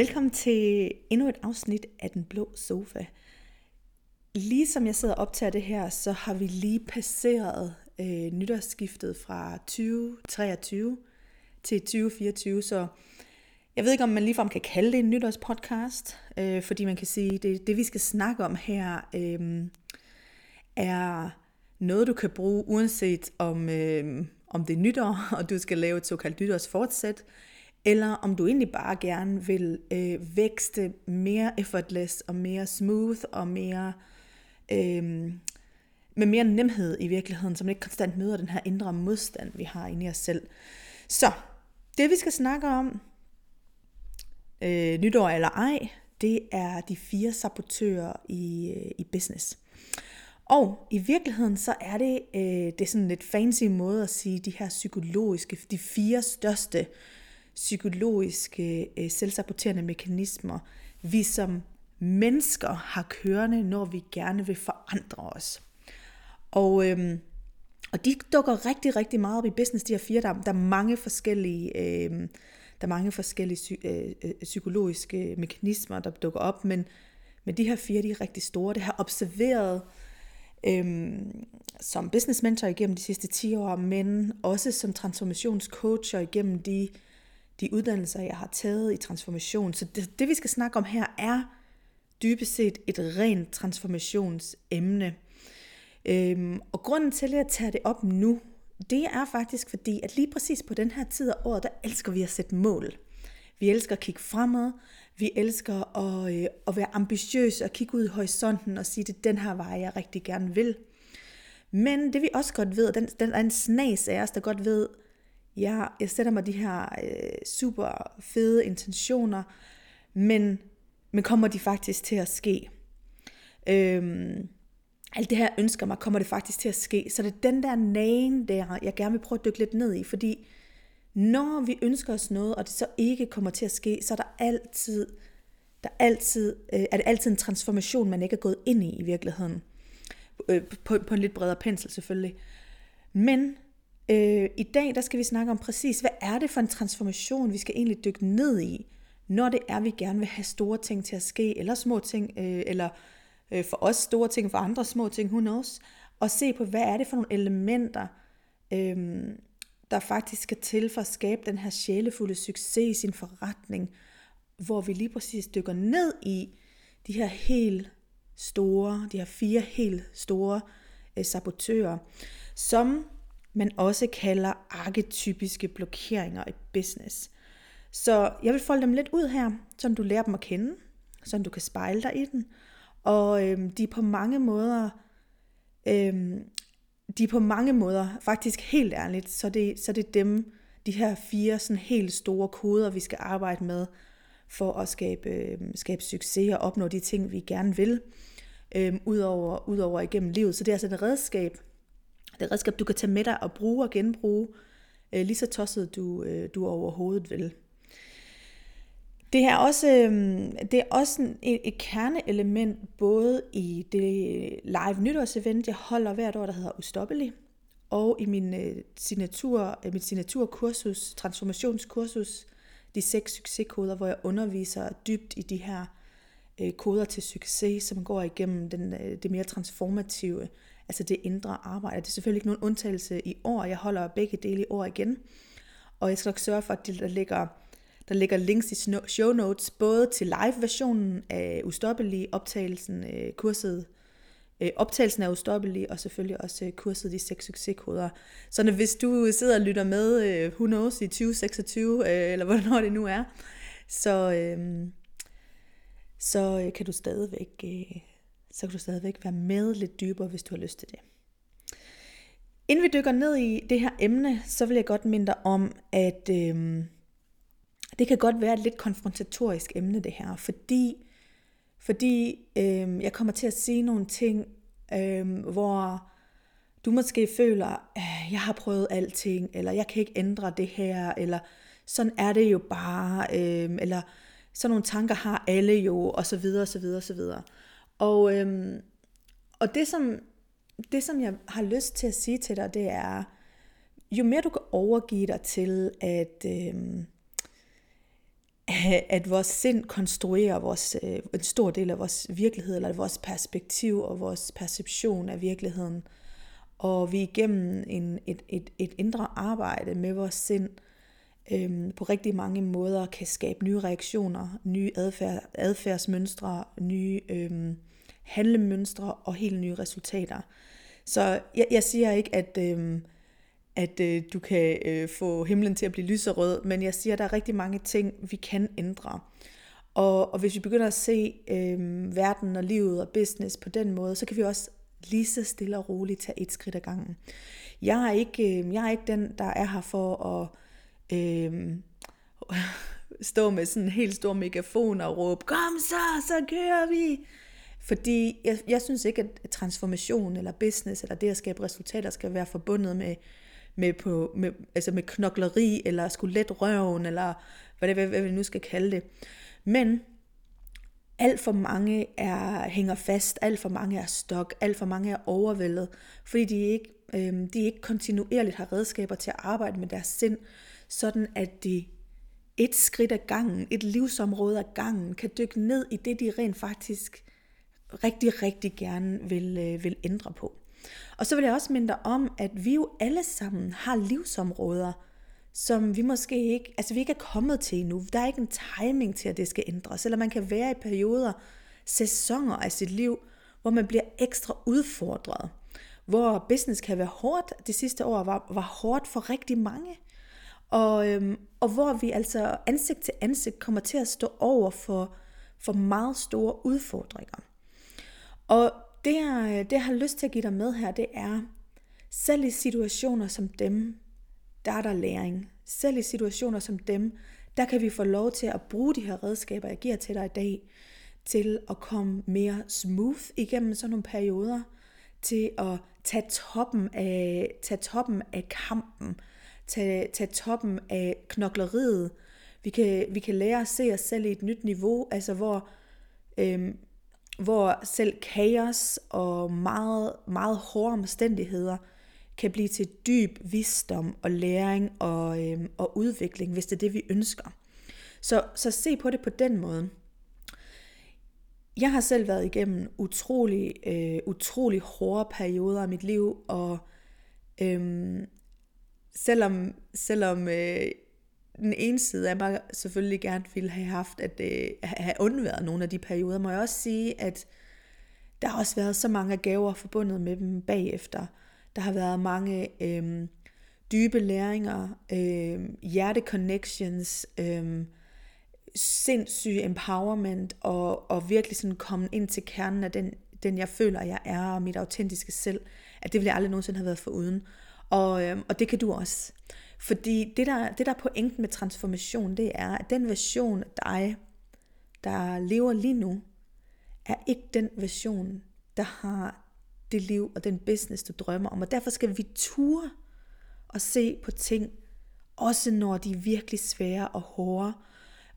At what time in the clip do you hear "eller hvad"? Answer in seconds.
357.06-357.88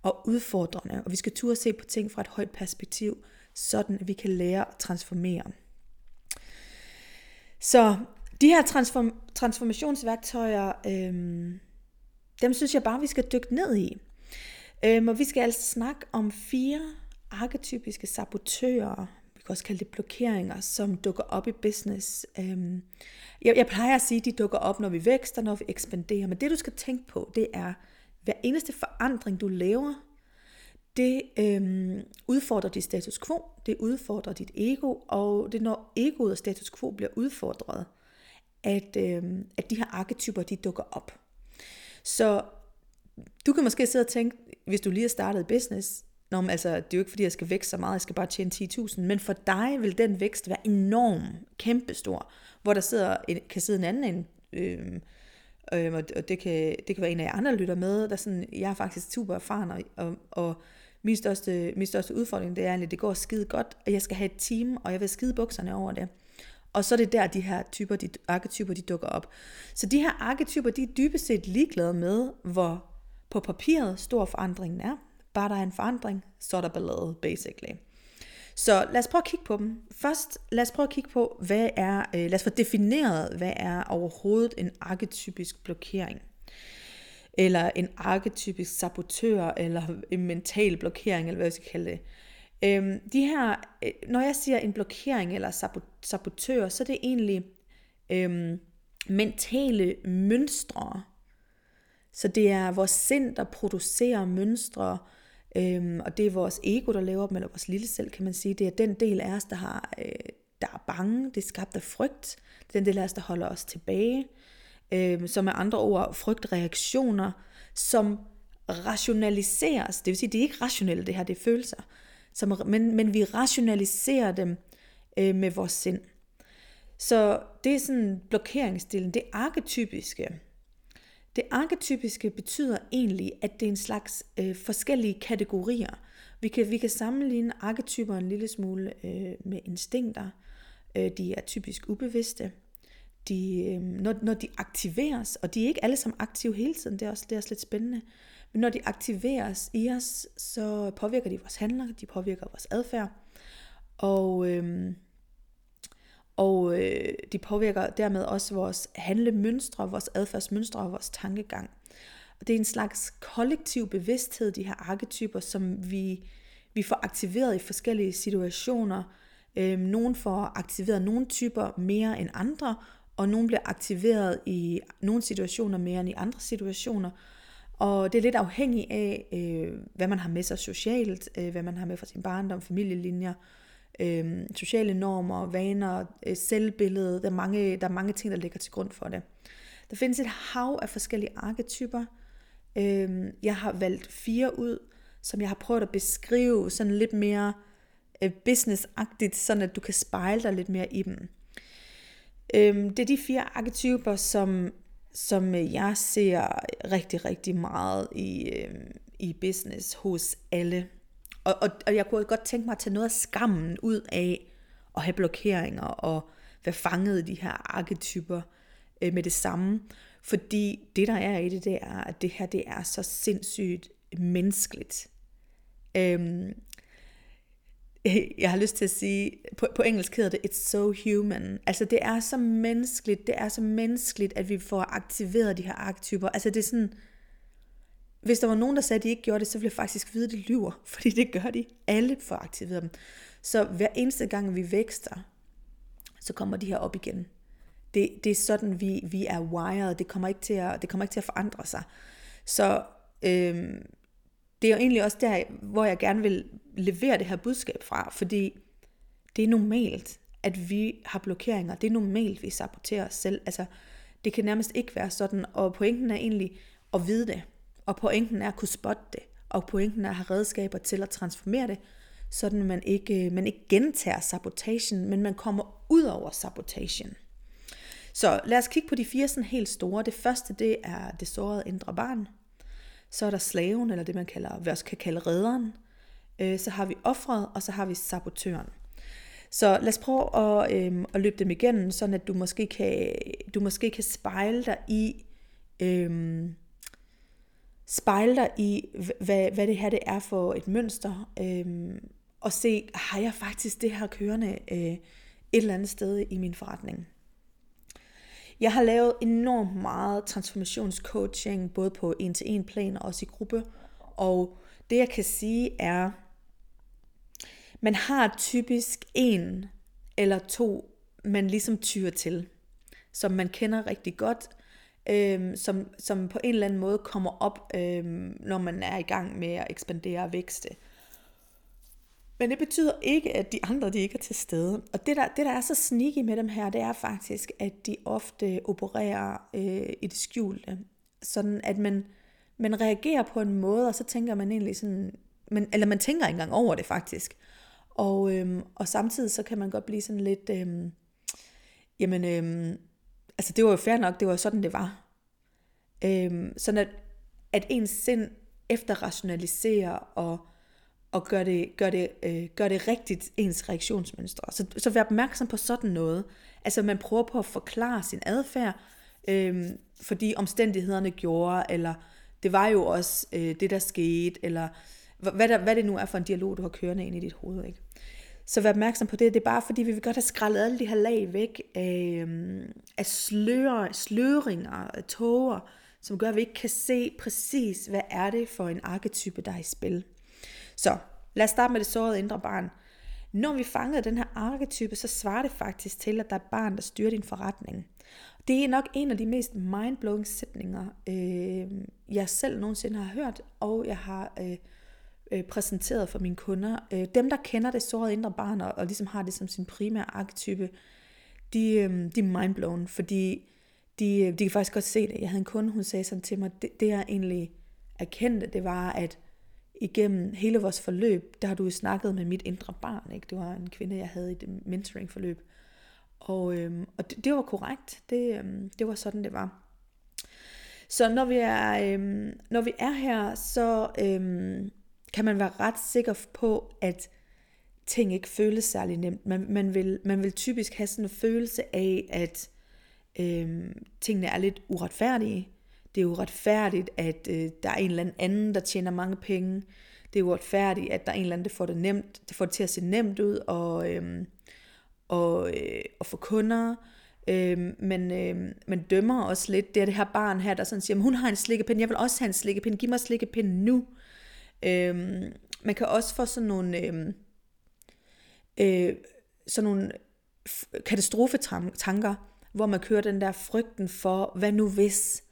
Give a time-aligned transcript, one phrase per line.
[0.02, 1.04] og udfordrende.
[1.06, 3.24] Og vi skal ture og se på ting fra et højt perspektiv,
[3.54, 5.52] sådan at vi kan lære at transformere.
[7.60, 7.98] Så
[8.44, 11.60] de her transform- transformationsværktøjer, øhm,
[12.42, 13.98] dem synes jeg bare, vi skal dykke ned i.
[14.86, 16.82] Øhm, og vi skal altså snakke om fire
[17.32, 22.26] arketypiske sabotører, vi kan også kalde det blokeringer, som dukker op i business.
[22.40, 22.84] Øhm,
[23.42, 26.28] jeg, jeg plejer at sige, at de dukker op, når vi vækster, når vi ekspanderer.
[26.28, 27.74] Men det du skal tænke på, det er,
[28.24, 29.94] hver eneste forandring, du laver,
[30.98, 36.38] det øhm, udfordrer dit status quo, det udfordrer dit ego, og det når egoet og
[36.38, 37.86] status quo bliver udfordret,
[38.64, 39.24] at, øh,
[39.58, 41.12] at de her arketyper, de dukker op.
[42.04, 42.42] Så
[43.46, 46.04] du kan måske sidde og tænke, hvis du lige har startet business,
[46.34, 48.16] Nå, men altså, det er jo ikke fordi, jeg skal vækste så meget, jeg skal
[48.16, 51.22] bare tjene 10.000, men for dig vil den vækst være enorm,
[51.58, 52.32] kæmpestor,
[52.64, 55.00] hvor der sidder, en, kan sidde en anden en, øh,
[55.74, 58.46] øh, og det kan, det kan være en af jer andre, lytter med, der sådan,
[58.52, 60.62] jeg er faktisk super erfaren, og, og, og
[61.02, 64.18] min, største, min største udfordring, det er egentlig, det går skide godt, og jeg skal
[64.18, 66.08] have et team, og jeg vil skide bukserne over det.
[66.74, 69.30] Og så er det der, de her typer, de arketyper, de dukker op.
[69.76, 72.86] Så de her arketyper, de er dybest set ligeglade med, hvor
[73.30, 74.98] på papiret stor forandringen er.
[75.34, 77.74] Bare der er en forandring, så er der ballade, basically.
[78.56, 79.82] Så lad os prøve at kigge på dem.
[79.92, 83.54] Først, lad os prøve at kigge på, hvad er, øh, lad os få defineret, hvad
[83.56, 86.22] er overhovedet en arketypisk blokering.
[87.38, 92.00] eller en arketypisk sabotør, eller en mental blokering, eller hvad vi skal kalde det.
[92.64, 95.70] Øhm, de her, øh, når jeg siger en blokering eller
[96.04, 97.44] sabotør, så er det egentlig
[98.10, 98.60] øhm,
[99.08, 101.04] mentale mønstre.
[102.12, 104.98] Så det er vores sind, der producerer mønstre,
[105.56, 108.34] øhm, og det er vores ego, der laver dem, eller vores lille selv, kan man
[108.34, 108.54] sige.
[108.54, 110.12] Det er den del af os, der, har, øh,
[110.62, 112.36] der er bange, det er skabt af frygt.
[112.60, 114.28] Det er den del af os, der holder os tilbage.
[114.92, 117.32] Øhm, som er andre ord frygtreaktioner,
[117.76, 118.20] som
[118.70, 120.02] rationaliseres.
[120.02, 121.84] Det vil sige, det er ikke rationelle, det her, det er følelser.
[122.34, 124.58] Som, men, men vi rationaliserer dem
[125.18, 126.00] øh, med vores sind.
[126.98, 130.40] Så det er sådan blokeringsdelen, det arketypiske.
[131.36, 136.00] Det arketypiske betyder egentlig, at det er en slags øh, forskellige kategorier.
[136.42, 140.30] Vi kan, vi kan sammenligne arketyper en lille smule øh, med instinkter.
[140.96, 142.52] Øh, de er typisk ubevidste.
[143.28, 147.00] De, øh, når, når de aktiveres, og de er ikke alle sammen aktive hele tiden,
[147.00, 148.02] det er også, det er også lidt spændende,
[148.54, 153.10] men når de aktiveres i os, så påvirker de vores handlinger, de påvirker vores adfærd,
[153.98, 154.94] og, øh,
[156.36, 161.70] og øh, de påvirker dermed også vores handlemønstre, vores adfærdsmønstre og vores tankegang.
[162.40, 166.24] Og det er en slags kollektiv bevidsthed, de her arketyper, som vi,
[166.74, 169.04] vi får aktiveret i forskellige situationer.
[169.56, 172.76] Øh, nogle får aktiveret nogle typer mere end andre,
[173.18, 177.10] og nogle bliver aktiveret i nogle situationer mere end i andre situationer.
[177.80, 181.64] Og det er lidt afhængigt af, øh, hvad man har med sig socialt, øh, hvad
[181.64, 183.34] man har med fra sin barndom, familielinjer,
[184.00, 187.22] øh, sociale normer, vaner, øh, selvbillede.
[187.22, 189.22] Der er, mange, der er mange ting, der ligger til grund for det.
[189.90, 192.06] Der findes et hav af forskellige arketyper.
[192.78, 194.80] Øh, jeg har valgt fire ud,
[195.22, 197.54] som jeg har prøvet at beskrive sådan lidt mere
[198.24, 201.30] øh, businessagtigt, sådan at du kan spejle dig lidt mere i dem.
[202.56, 204.72] Øh, det er de fire arketyper, som,
[205.14, 206.48] som øh, jeg ser
[206.92, 208.76] rigtig, rigtig meget i, øh,
[209.20, 210.90] i business hos alle
[211.44, 214.52] og, og, og jeg kunne godt tænke mig at tage noget af skammen ud af
[214.98, 216.30] at have blokeringer og
[216.66, 218.42] være fanget i de her arketyper
[219.02, 219.82] øh, med det samme.
[220.22, 223.90] Fordi det der er i det, det er, at det her det er så sindssygt
[224.18, 225.08] menneskeligt.
[225.98, 226.54] Øhm,
[228.38, 231.60] jeg har lyst til at sige, på, på engelsk hedder det, it's so human.
[231.68, 235.74] Altså det er så menneskeligt, det er så menneskeligt, at vi får aktiveret de her
[235.74, 236.30] arketyper.
[236.30, 236.94] Altså det er sådan,
[238.22, 240.14] hvis der var nogen, der sagde, at de ikke gjorde det, så ville jeg faktisk
[240.14, 241.66] vide, at de lyver, fordi det gør de.
[241.88, 242.90] Alle får aktiveret dem.
[243.42, 245.26] Så hver eneste gang, vi vækster,
[246.22, 247.28] så kommer de her op igen.
[247.94, 249.96] Det, det er sådan, vi, vi er wired.
[249.96, 251.84] Det kommer, ikke til at, det kommer ikke til at forandre sig.
[252.46, 252.84] Så
[253.24, 253.86] øhm,
[254.64, 256.46] det er jo egentlig også der, hvor jeg gerne vil
[256.78, 258.60] levere det her budskab fra, fordi
[259.36, 261.76] det er normalt, at vi har blokeringer.
[261.76, 263.42] Det er normalt, vi saboterer os selv.
[263.46, 263.66] Altså,
[264.26, 266.60] det kan nærmest ikke være sådan, og pointen er egentlig
[266.94, 267.44] at vide det.
[267.86, 271.10] Og pointen er at kunne spotte det, og pointen er at have redskaber til at
[271.10, 271.80] transformere det,
[272.32, 277.14] sådan man ikke, man ikke gentager sabotagen, men man kommer ud over sabotagen.
[278.14, 280.04] Så lad os kigge på de fire sådan helt store.
[280.04, 282.28] Det første, det er det sårede indre barn.
[283.14, 285.74] Så er der slaven, eller det man kalder, vi også kan kalde redderen.
[286.40, 288.70] Øh, så har vi offret, og så har vi sabotøren.
[289.50, 293.16] Så lad os prøve at, øhm, at løbe dem igennem, sådan at du måske kan,
[293.54, 295.26] du måske kan spejle dig i,
[295.80, 296.56] øhm,
[297.88, 298.90] spejle dig i,
[299.20, 302.10] hvad, hvad det her det er for et mønster, øhm,
[302.42, 305.00] og se, har jeg faktisk det her kørende øh, et
[305.52, 307.08] eller andet sted i min forretning.
[308.64, 313.64] Jeg har lavet enormt meget transformationscoaching, både på en-til-en plan og også i gruppe,
[314.00, 314.58] og
[314.90, 316.12] det jeg kan sige er,
[317.82, 319.66] man har typisk en
[320.18, 322.48] eller to, man ligesom tyrer til,
[323.12, 324.50] som man kender rigtig godt,
[325.10, 329.02] øhm, som, som på en eller anden måde kommer op, øhm, når man er i
[329.04, 330.70] gang med at ekspandere og vækste.
[332.40, 334.84] Men det betyder ikke, at de andre de ikke er til stede.
[334.94, 337.86] Og det der, det, der er så sneaky med dem her, det er faktisk, at
[337.86, 340.80] de ofte opererer øh, i det skjulte.
[341.22, 342.06] Sådan at man,
[342.58, 345.16] man reagerer på en måde, og så tænker man egentlig sådan,
[345.52, 347.38] man, eller man tænker ikke engang over det faktisk.
[347.90, 350.92] Og, øhm, og samtidig så kan man godt blive sådan lidt, øhm,
[352.00, 352.78] jamen, øhm,
[353.38, 355.06] altså det var jo fair nok, det var sådan, det var.
[356.06, 356.88] Øhm, sådan at,
[357.54, 358.30] at ens sind
[358.70, 360.48] efterrationaliserer og,
[361.14, 364.54] og gør det, gør, det, øh, gør det rigtigt ens reaktionsmønstre.
[364.54, 366.24] Så, så vær opmærksom på sådan noget.
[366.66, 368.80] Altså man prøver på at forklare sin adfærd,
[369.28, 369.66] øh,
[370.02, 371.94] fordi omstændighederne gjorde, eller
[372.44, 374.68] det var jo også øh, det, der skete, eller
[375.18, 377.34] hvad, der, hvad det nu er for en dialog, du har kørende ind i dit
[377.34, 377.66] hoved.
[377.66, 377.80] Ikke?
[378.46, 379.34] Så vær opmærksom på det.
[379.34, 382.26] Det er bare fordi, vi vil godt have skrællet alle de her lag væk af,
[382.98, 385.70] af slører, sløringer, af tåger,
[386.02, 389.52] som gør, at vi ikke kan se præcis, hvad er det for en arketype, der
[389.52, 390.04] er i spil.
[390.76, 390.98] Så
[391.34, 392.70] lad os starte med det sårede indre barn.
[393.32, 396.50] Når vi fangede den her arketype, så svarer det faktisk til, at der er et
[396.52, 397.88] barn, der styrer din forretning.
[398.48, 401.68] Det er nok en af de mest mindblowing sætninger, øh,
[402.10, 404.58] jeg selv nogensinde har hørt, og jeg har øh,
[405.32, 406.78] øh, præsenteret for mine kunder.
[406.94, 409.66] Øh, dem, der kender det sårede indre barn, og, og ligesom har det som sin
[409.66, 410.70] primære arketype,
[411.54, 413.50] de, øh, de er mindblown, fordi
[414.00, 415.18] de, øh, de kan faktisk godt se det.
[415.20, 417.52] Jeg havde en kunde, hun sagde sådan til mig, det, det jeg egentlig
[418.00, 419.20] erkendte, det var, at
[419.84, 423.12] igennem hele vores forløb, der har du jo snakket med mit indre barn.
[423.12, 423.28] Ikke?
[423.30, 425.42] Det var en kvinde, jeg havde i det mentoring-forløb.
[426.20, 428.04] Og, øhm, og det, det var korrekt.
[428.10, 429.64] Det, øhm, det var sådan, det var.
[430.90, 434.72] Så når vi er, øhm, når vi er her, så øhm,
[435.14, 437.10] kan man være ret sikker på, at
[437.86, 439.26] ting ikke føles særlig nemt.
[439.26, 442.50] Man, man, vil, man vil typisk have sådan en følelse af, at
[443.20, 445.50] øhm, tingene er lidt uretfærdige.
[445.96, 449.64] Det er uretfærdigt, at øh, der er en eller anden, der tjener mange penge.
[450.14, 452.46] Det er uretfærdigt, at der er en eller anden, der får det nemt, det får
[452.46, 454.26] det til at se nemt ud og, øh,
[455.08, 456.76] og, øh, og få kunder.
[457.28, 459.76] Øh, men øh, man dømmer også lidt.
[459.76, 461.98] Det er det her barn her, der sådan siger, hun har en slikkepind, jeg vil
[461.98, 463.86] også have en slikkepind, giv mig slikkepind nu.
[464.66, 464.96] Øh,
[465.64, 467.14] man kan også få sådan nogle, øh,
[468.58, 468.96] øh,
[469.48, 469.92] sådan nogle
[470.86, 472.16] katastrofetanker,
[472.52, 475.23] hvor man kører den der frygten for, hvad nu hvis?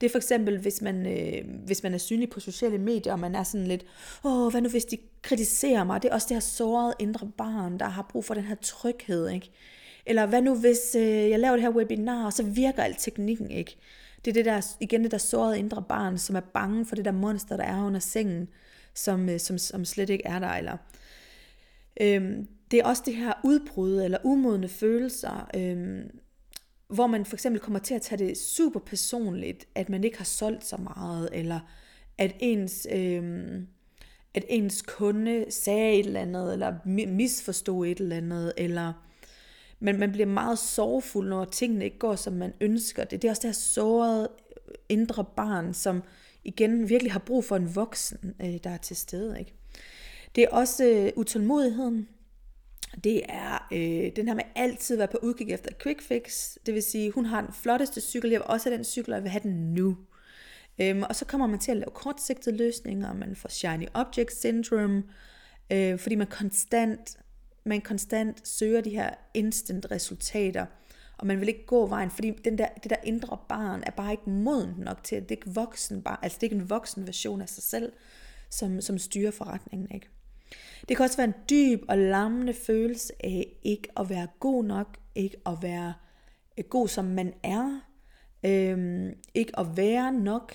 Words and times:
Det 0.00 0.06
er 0.06 0.10
for 0.10 0.18
eksempel, 0.18 0.58
hvis 0.58 0.82
man, 0.82 1.06
øh, 1.06 1.44
hvis 1.64 1.82
man 1.82 1.94
er 1.94 1.98
synlig 1.98 2.30
på 2.30 2.40
sociale 2.40 2.78
medier, 2.78 3.12
og 3.12 3.18
man 3.18 3.34
er 3.34 3.42
sådan 3.42 3.66
lidt, 3.66 3.84
åh, 4.24 4.50
hvad 4.50 4.60
nu 4.60 4.68
hvis 4.68 4.84
de 4.84 4.98
kritiserer 5.22 5.84
mig? 5.84 6.02
Det 6.02 6.08
er 6.08 6.14
også 6.14 6.26
det 6.28 6.34
her 6.34 6.40
sårede 6.40 6.94
indre 6.98 7.30
barn, 7.38 7.78
der 7.78 7.86
har 7.86 8.06
brug 8.10 8.24
for 8.24 8.34
den 8.34 8.42
her 8.44 8.54
tryghed, 8.54 9.28
ikke? 9.28 9.50
Eller 10.06 10.26
hvad 10.26 10.42
nu 10.42 10.54
hvis 10.54 10.94
øh, 10.96 11.30
jeg 11.30 11.38
laver 11.38 11.56
det 11.56 11.62
her 11.62 11.70
webinar, 11.70 12.26
og 12.26 12.32
så 12.32 12.42
virker 12.42 12.82
al 12.82 12.94
teknikken 12.98 13.50
ikke? 13.50 13.76
Det 14.24 14.30
er 14.30 14.34
det 14.34 14.44
der, 14.44 14.76
igen 14.80 15.02
det 15.02 15.10
der 15.10 15.18
sårede 15.18 15.58
indre 15.58 15.84
barn, 15.88 16.18
som 16.18 16.36
er 16.36 16.40
bange 16.40 16.86
for 16.86 16.96
det 16.96 17.04
der 17.04 17.12
monster, 17.12 17.56
der 17.56 17.64
er 17.64 17.84
under 17.84 18.00
sengen, 18.00 18.48
som, 18.94 19.28
øh, 19.28 19.40
som, 19.40 19.58
som 19.58 19.84
slet 19.84 20.10
ikke 20.10 20.26
er 20.26 20.38
der. 20.38 20.48
Eller, 20.48 20.76
øh, 22.00 22.32
det 22.70 22.80
er 22.80 22.84
også 22.84 23.02
det 23.06 23.14
her 23.14 23.32
udbrud 23.44 24.02
eller 24.02 24.18
umodne 24.24 24.68
følelser, 24.68 25.50
øh, 25.54 26.04
hvor 26.88 27.06
man 27.06 27.24
for 27.24 27.36
eksempel 27.36 27.60
kommer 27.60 27.78
til 27.78 27.94
at 27.94 28.02
tage 28.02 28.26
det 28.26 28.38
super 28.38 28.80
personligt, 28.80 29.68
at 29.74 29.88
man 29.88 30.04
ikke 30.04 30.18
har 30.18 30.24
solgt 30.24 30.64
så 30.64 30.76
meget, 30.76 31.28
eller 31.32 31.60
at 32.18 32.36
ens, 32.40 32.86
øh, 32.92 33.52
at 34.34 34.44
ens 34.48 34.82
kunde 34.82 35.44
sagde 35.50 35.92
et 35.92 36.06
eller 36.06 36.20
andet, 36.20 36.52
eller 36.52 36.74
misforstod 37.06 37.86
et 37.86 37.98
eller 37.98 38.16
andet, 38.16 38.52
eller 38.56 38.92
men 39.80 39.98
man 39.98 40.12
bliver 40.12 40.26
meget 40.26 40.58
sorgfuld, 40.58 41.28
når 41.28 41.44
tingene 41.44 41.84
ikke 41.84 41.98
går, 41.98 42.14
som 42.16 42.32
man 42.32 42.52
ønsker 42.60 43.04
det. 43.04 43.22
Det 43.22 43.28
er 43.28 43.32
også 43.32 43.42
det 43.42 43.48
her 43.48 43.52
sårede 43.52 44.28
øh, 44.68 44.74
indre 44.88 45.24
barn, 45.36 45.74
som 45.74 46.02
igen 46.44 46.88
virkelig 46.88 47.12
har 47.12 47.18
brug 47.18 47.44
for 47.44 47.56
en 47.56 47.74
voksen, 47.74 48.34
øh, 48.42 48.58
der 48.64 48.70
er 48.70 48.76
til 48.76 48.96
stede. 48.96 49.38
Ikke? 49.38 49.54
Det 50.34 50.44
er 50.44 50.48
også 50.48 50.84
øh, 50.84 51.12
utålmodigheden, 51.16 52.08
det 53.04 53.22
er 53.28 53.68
øh, 53.72 54.12
den 54.16 54.28
her 54.28 54.34
med 54.34 54.44
altid 54.54 54.96
at 54.96 54.98
være 54.98 55.08
på 55.08 55.18
udkig 55.22 55.50
efter 55.50 55.70
et 55.70 55.82
quick 55.82 56.02
fix. 56.02 56.54
Det 56.66 56.74
vil 56.74 56.82
sige, 56.82 57.10
hun 57.10 57.24
har 57.24 57.40
den 57.40 57.52
flotteste 57.52 58.00
cykel, 58.00 58.30
jeg 58.30 58.40
vil 58.40 58.46
også 58.46 58.68
have 58.68 58.76
den 58.76 58.84
cykel, 58.84 59.12
og 59.12 59.16
jeg 59.16 59.22
vil 59.22 59.30
have 59.30 59.42
den 59.42 59.74
nu. 59.74 59.96
Øhm, 60.80 61.02
og 61.02 61.16
så 61.16 61.24
kommer 61.24 61.46
man 61.46 61.58
til 61.58 61.70
at 61.70 61.76
lave 61.76 61.90
kortsigtede 61.94 62.56
løsninger, 62.56 63.08
og 63.08 63.16
man 63.16 63.36
får 63.36 63.48
shiny 63.48 63.86
object 63.94 64.36
syndrome, 64.36 65.02
øh, 65.72 65.98
fordi 65.98 66.14
man 66.14 66.26
konstant, 66.26 67.16
man 67.64 67.80
konstant 67.80 68.48
søger 68.48 68.80
de 68.80 68.90
her 68.90 69.10
instant 69.34 69.90
resultater, 69.90 70.66
og 71.18 71.26
man 71.26 71.40
vil 71.40 71.48
ikke 71.48 71.66
gå 71.66 71.86
vejen, 71.86 72.10
fordi 72.10 72.30
den 72.44 72.58
der, 72.58 72.68
det 72.82 72.90
der 72.90 72.96
indre 73.04 73.38
barn 73.48 73.82
er 73.86 73.90
bare 73.90 74.10
ikke 74.10 74.30
moden 74.30 74.74
nok 74.78 75.04
til, 75.04 75.16
at 75.16 75.22
det 75.22 75.30
er 75.30 75.36
ikke 75.36 75.54
voksen 75.54 76.02
bare, 76.02 76.16
altså 76.22 76.36
det 76.36 76.42
er 76.42 76.52
ikke 76.52 76.62
en 76.62 76.70
voksen 76.70 77.06
version 77.06 77.40
af 77.40 77.48
sig 77.48 77.62
selv, 77.62 77.92
som, 78.50 78.80
som 78.80 78.98
styrer 78.98 79.30
forretningen, 79.30 79.88
ikke? 79.94 80.08
Det 80.88 80.96
kan 80.96 81.04
også 81.04 81.16
være 81.16 81.28
en 81.28 81.34
dyb 81.50 81.82
og 81.88 81.98
lammende 81.98 82.54
følelse 82.54 83.12
af 83.24 83.58
ikke 83.62 83.88
at 83.96 84.10
være 84.10 84.26
god 84.40 84.64
nok, 84.64 84.98
ikke 85.14 85.36
at 85.46 85.52
være 85.62 85.94
øh, 86.58 86.64
god 86.64 86.88
som 86.88 87.04
man 87.04 87.34
er, 87.42 87.80
øhm, 88.44 89.12
ikke 89.34 89.58
at 89.58 89.76
være 89.76 90.12
nok, 90.12 90.54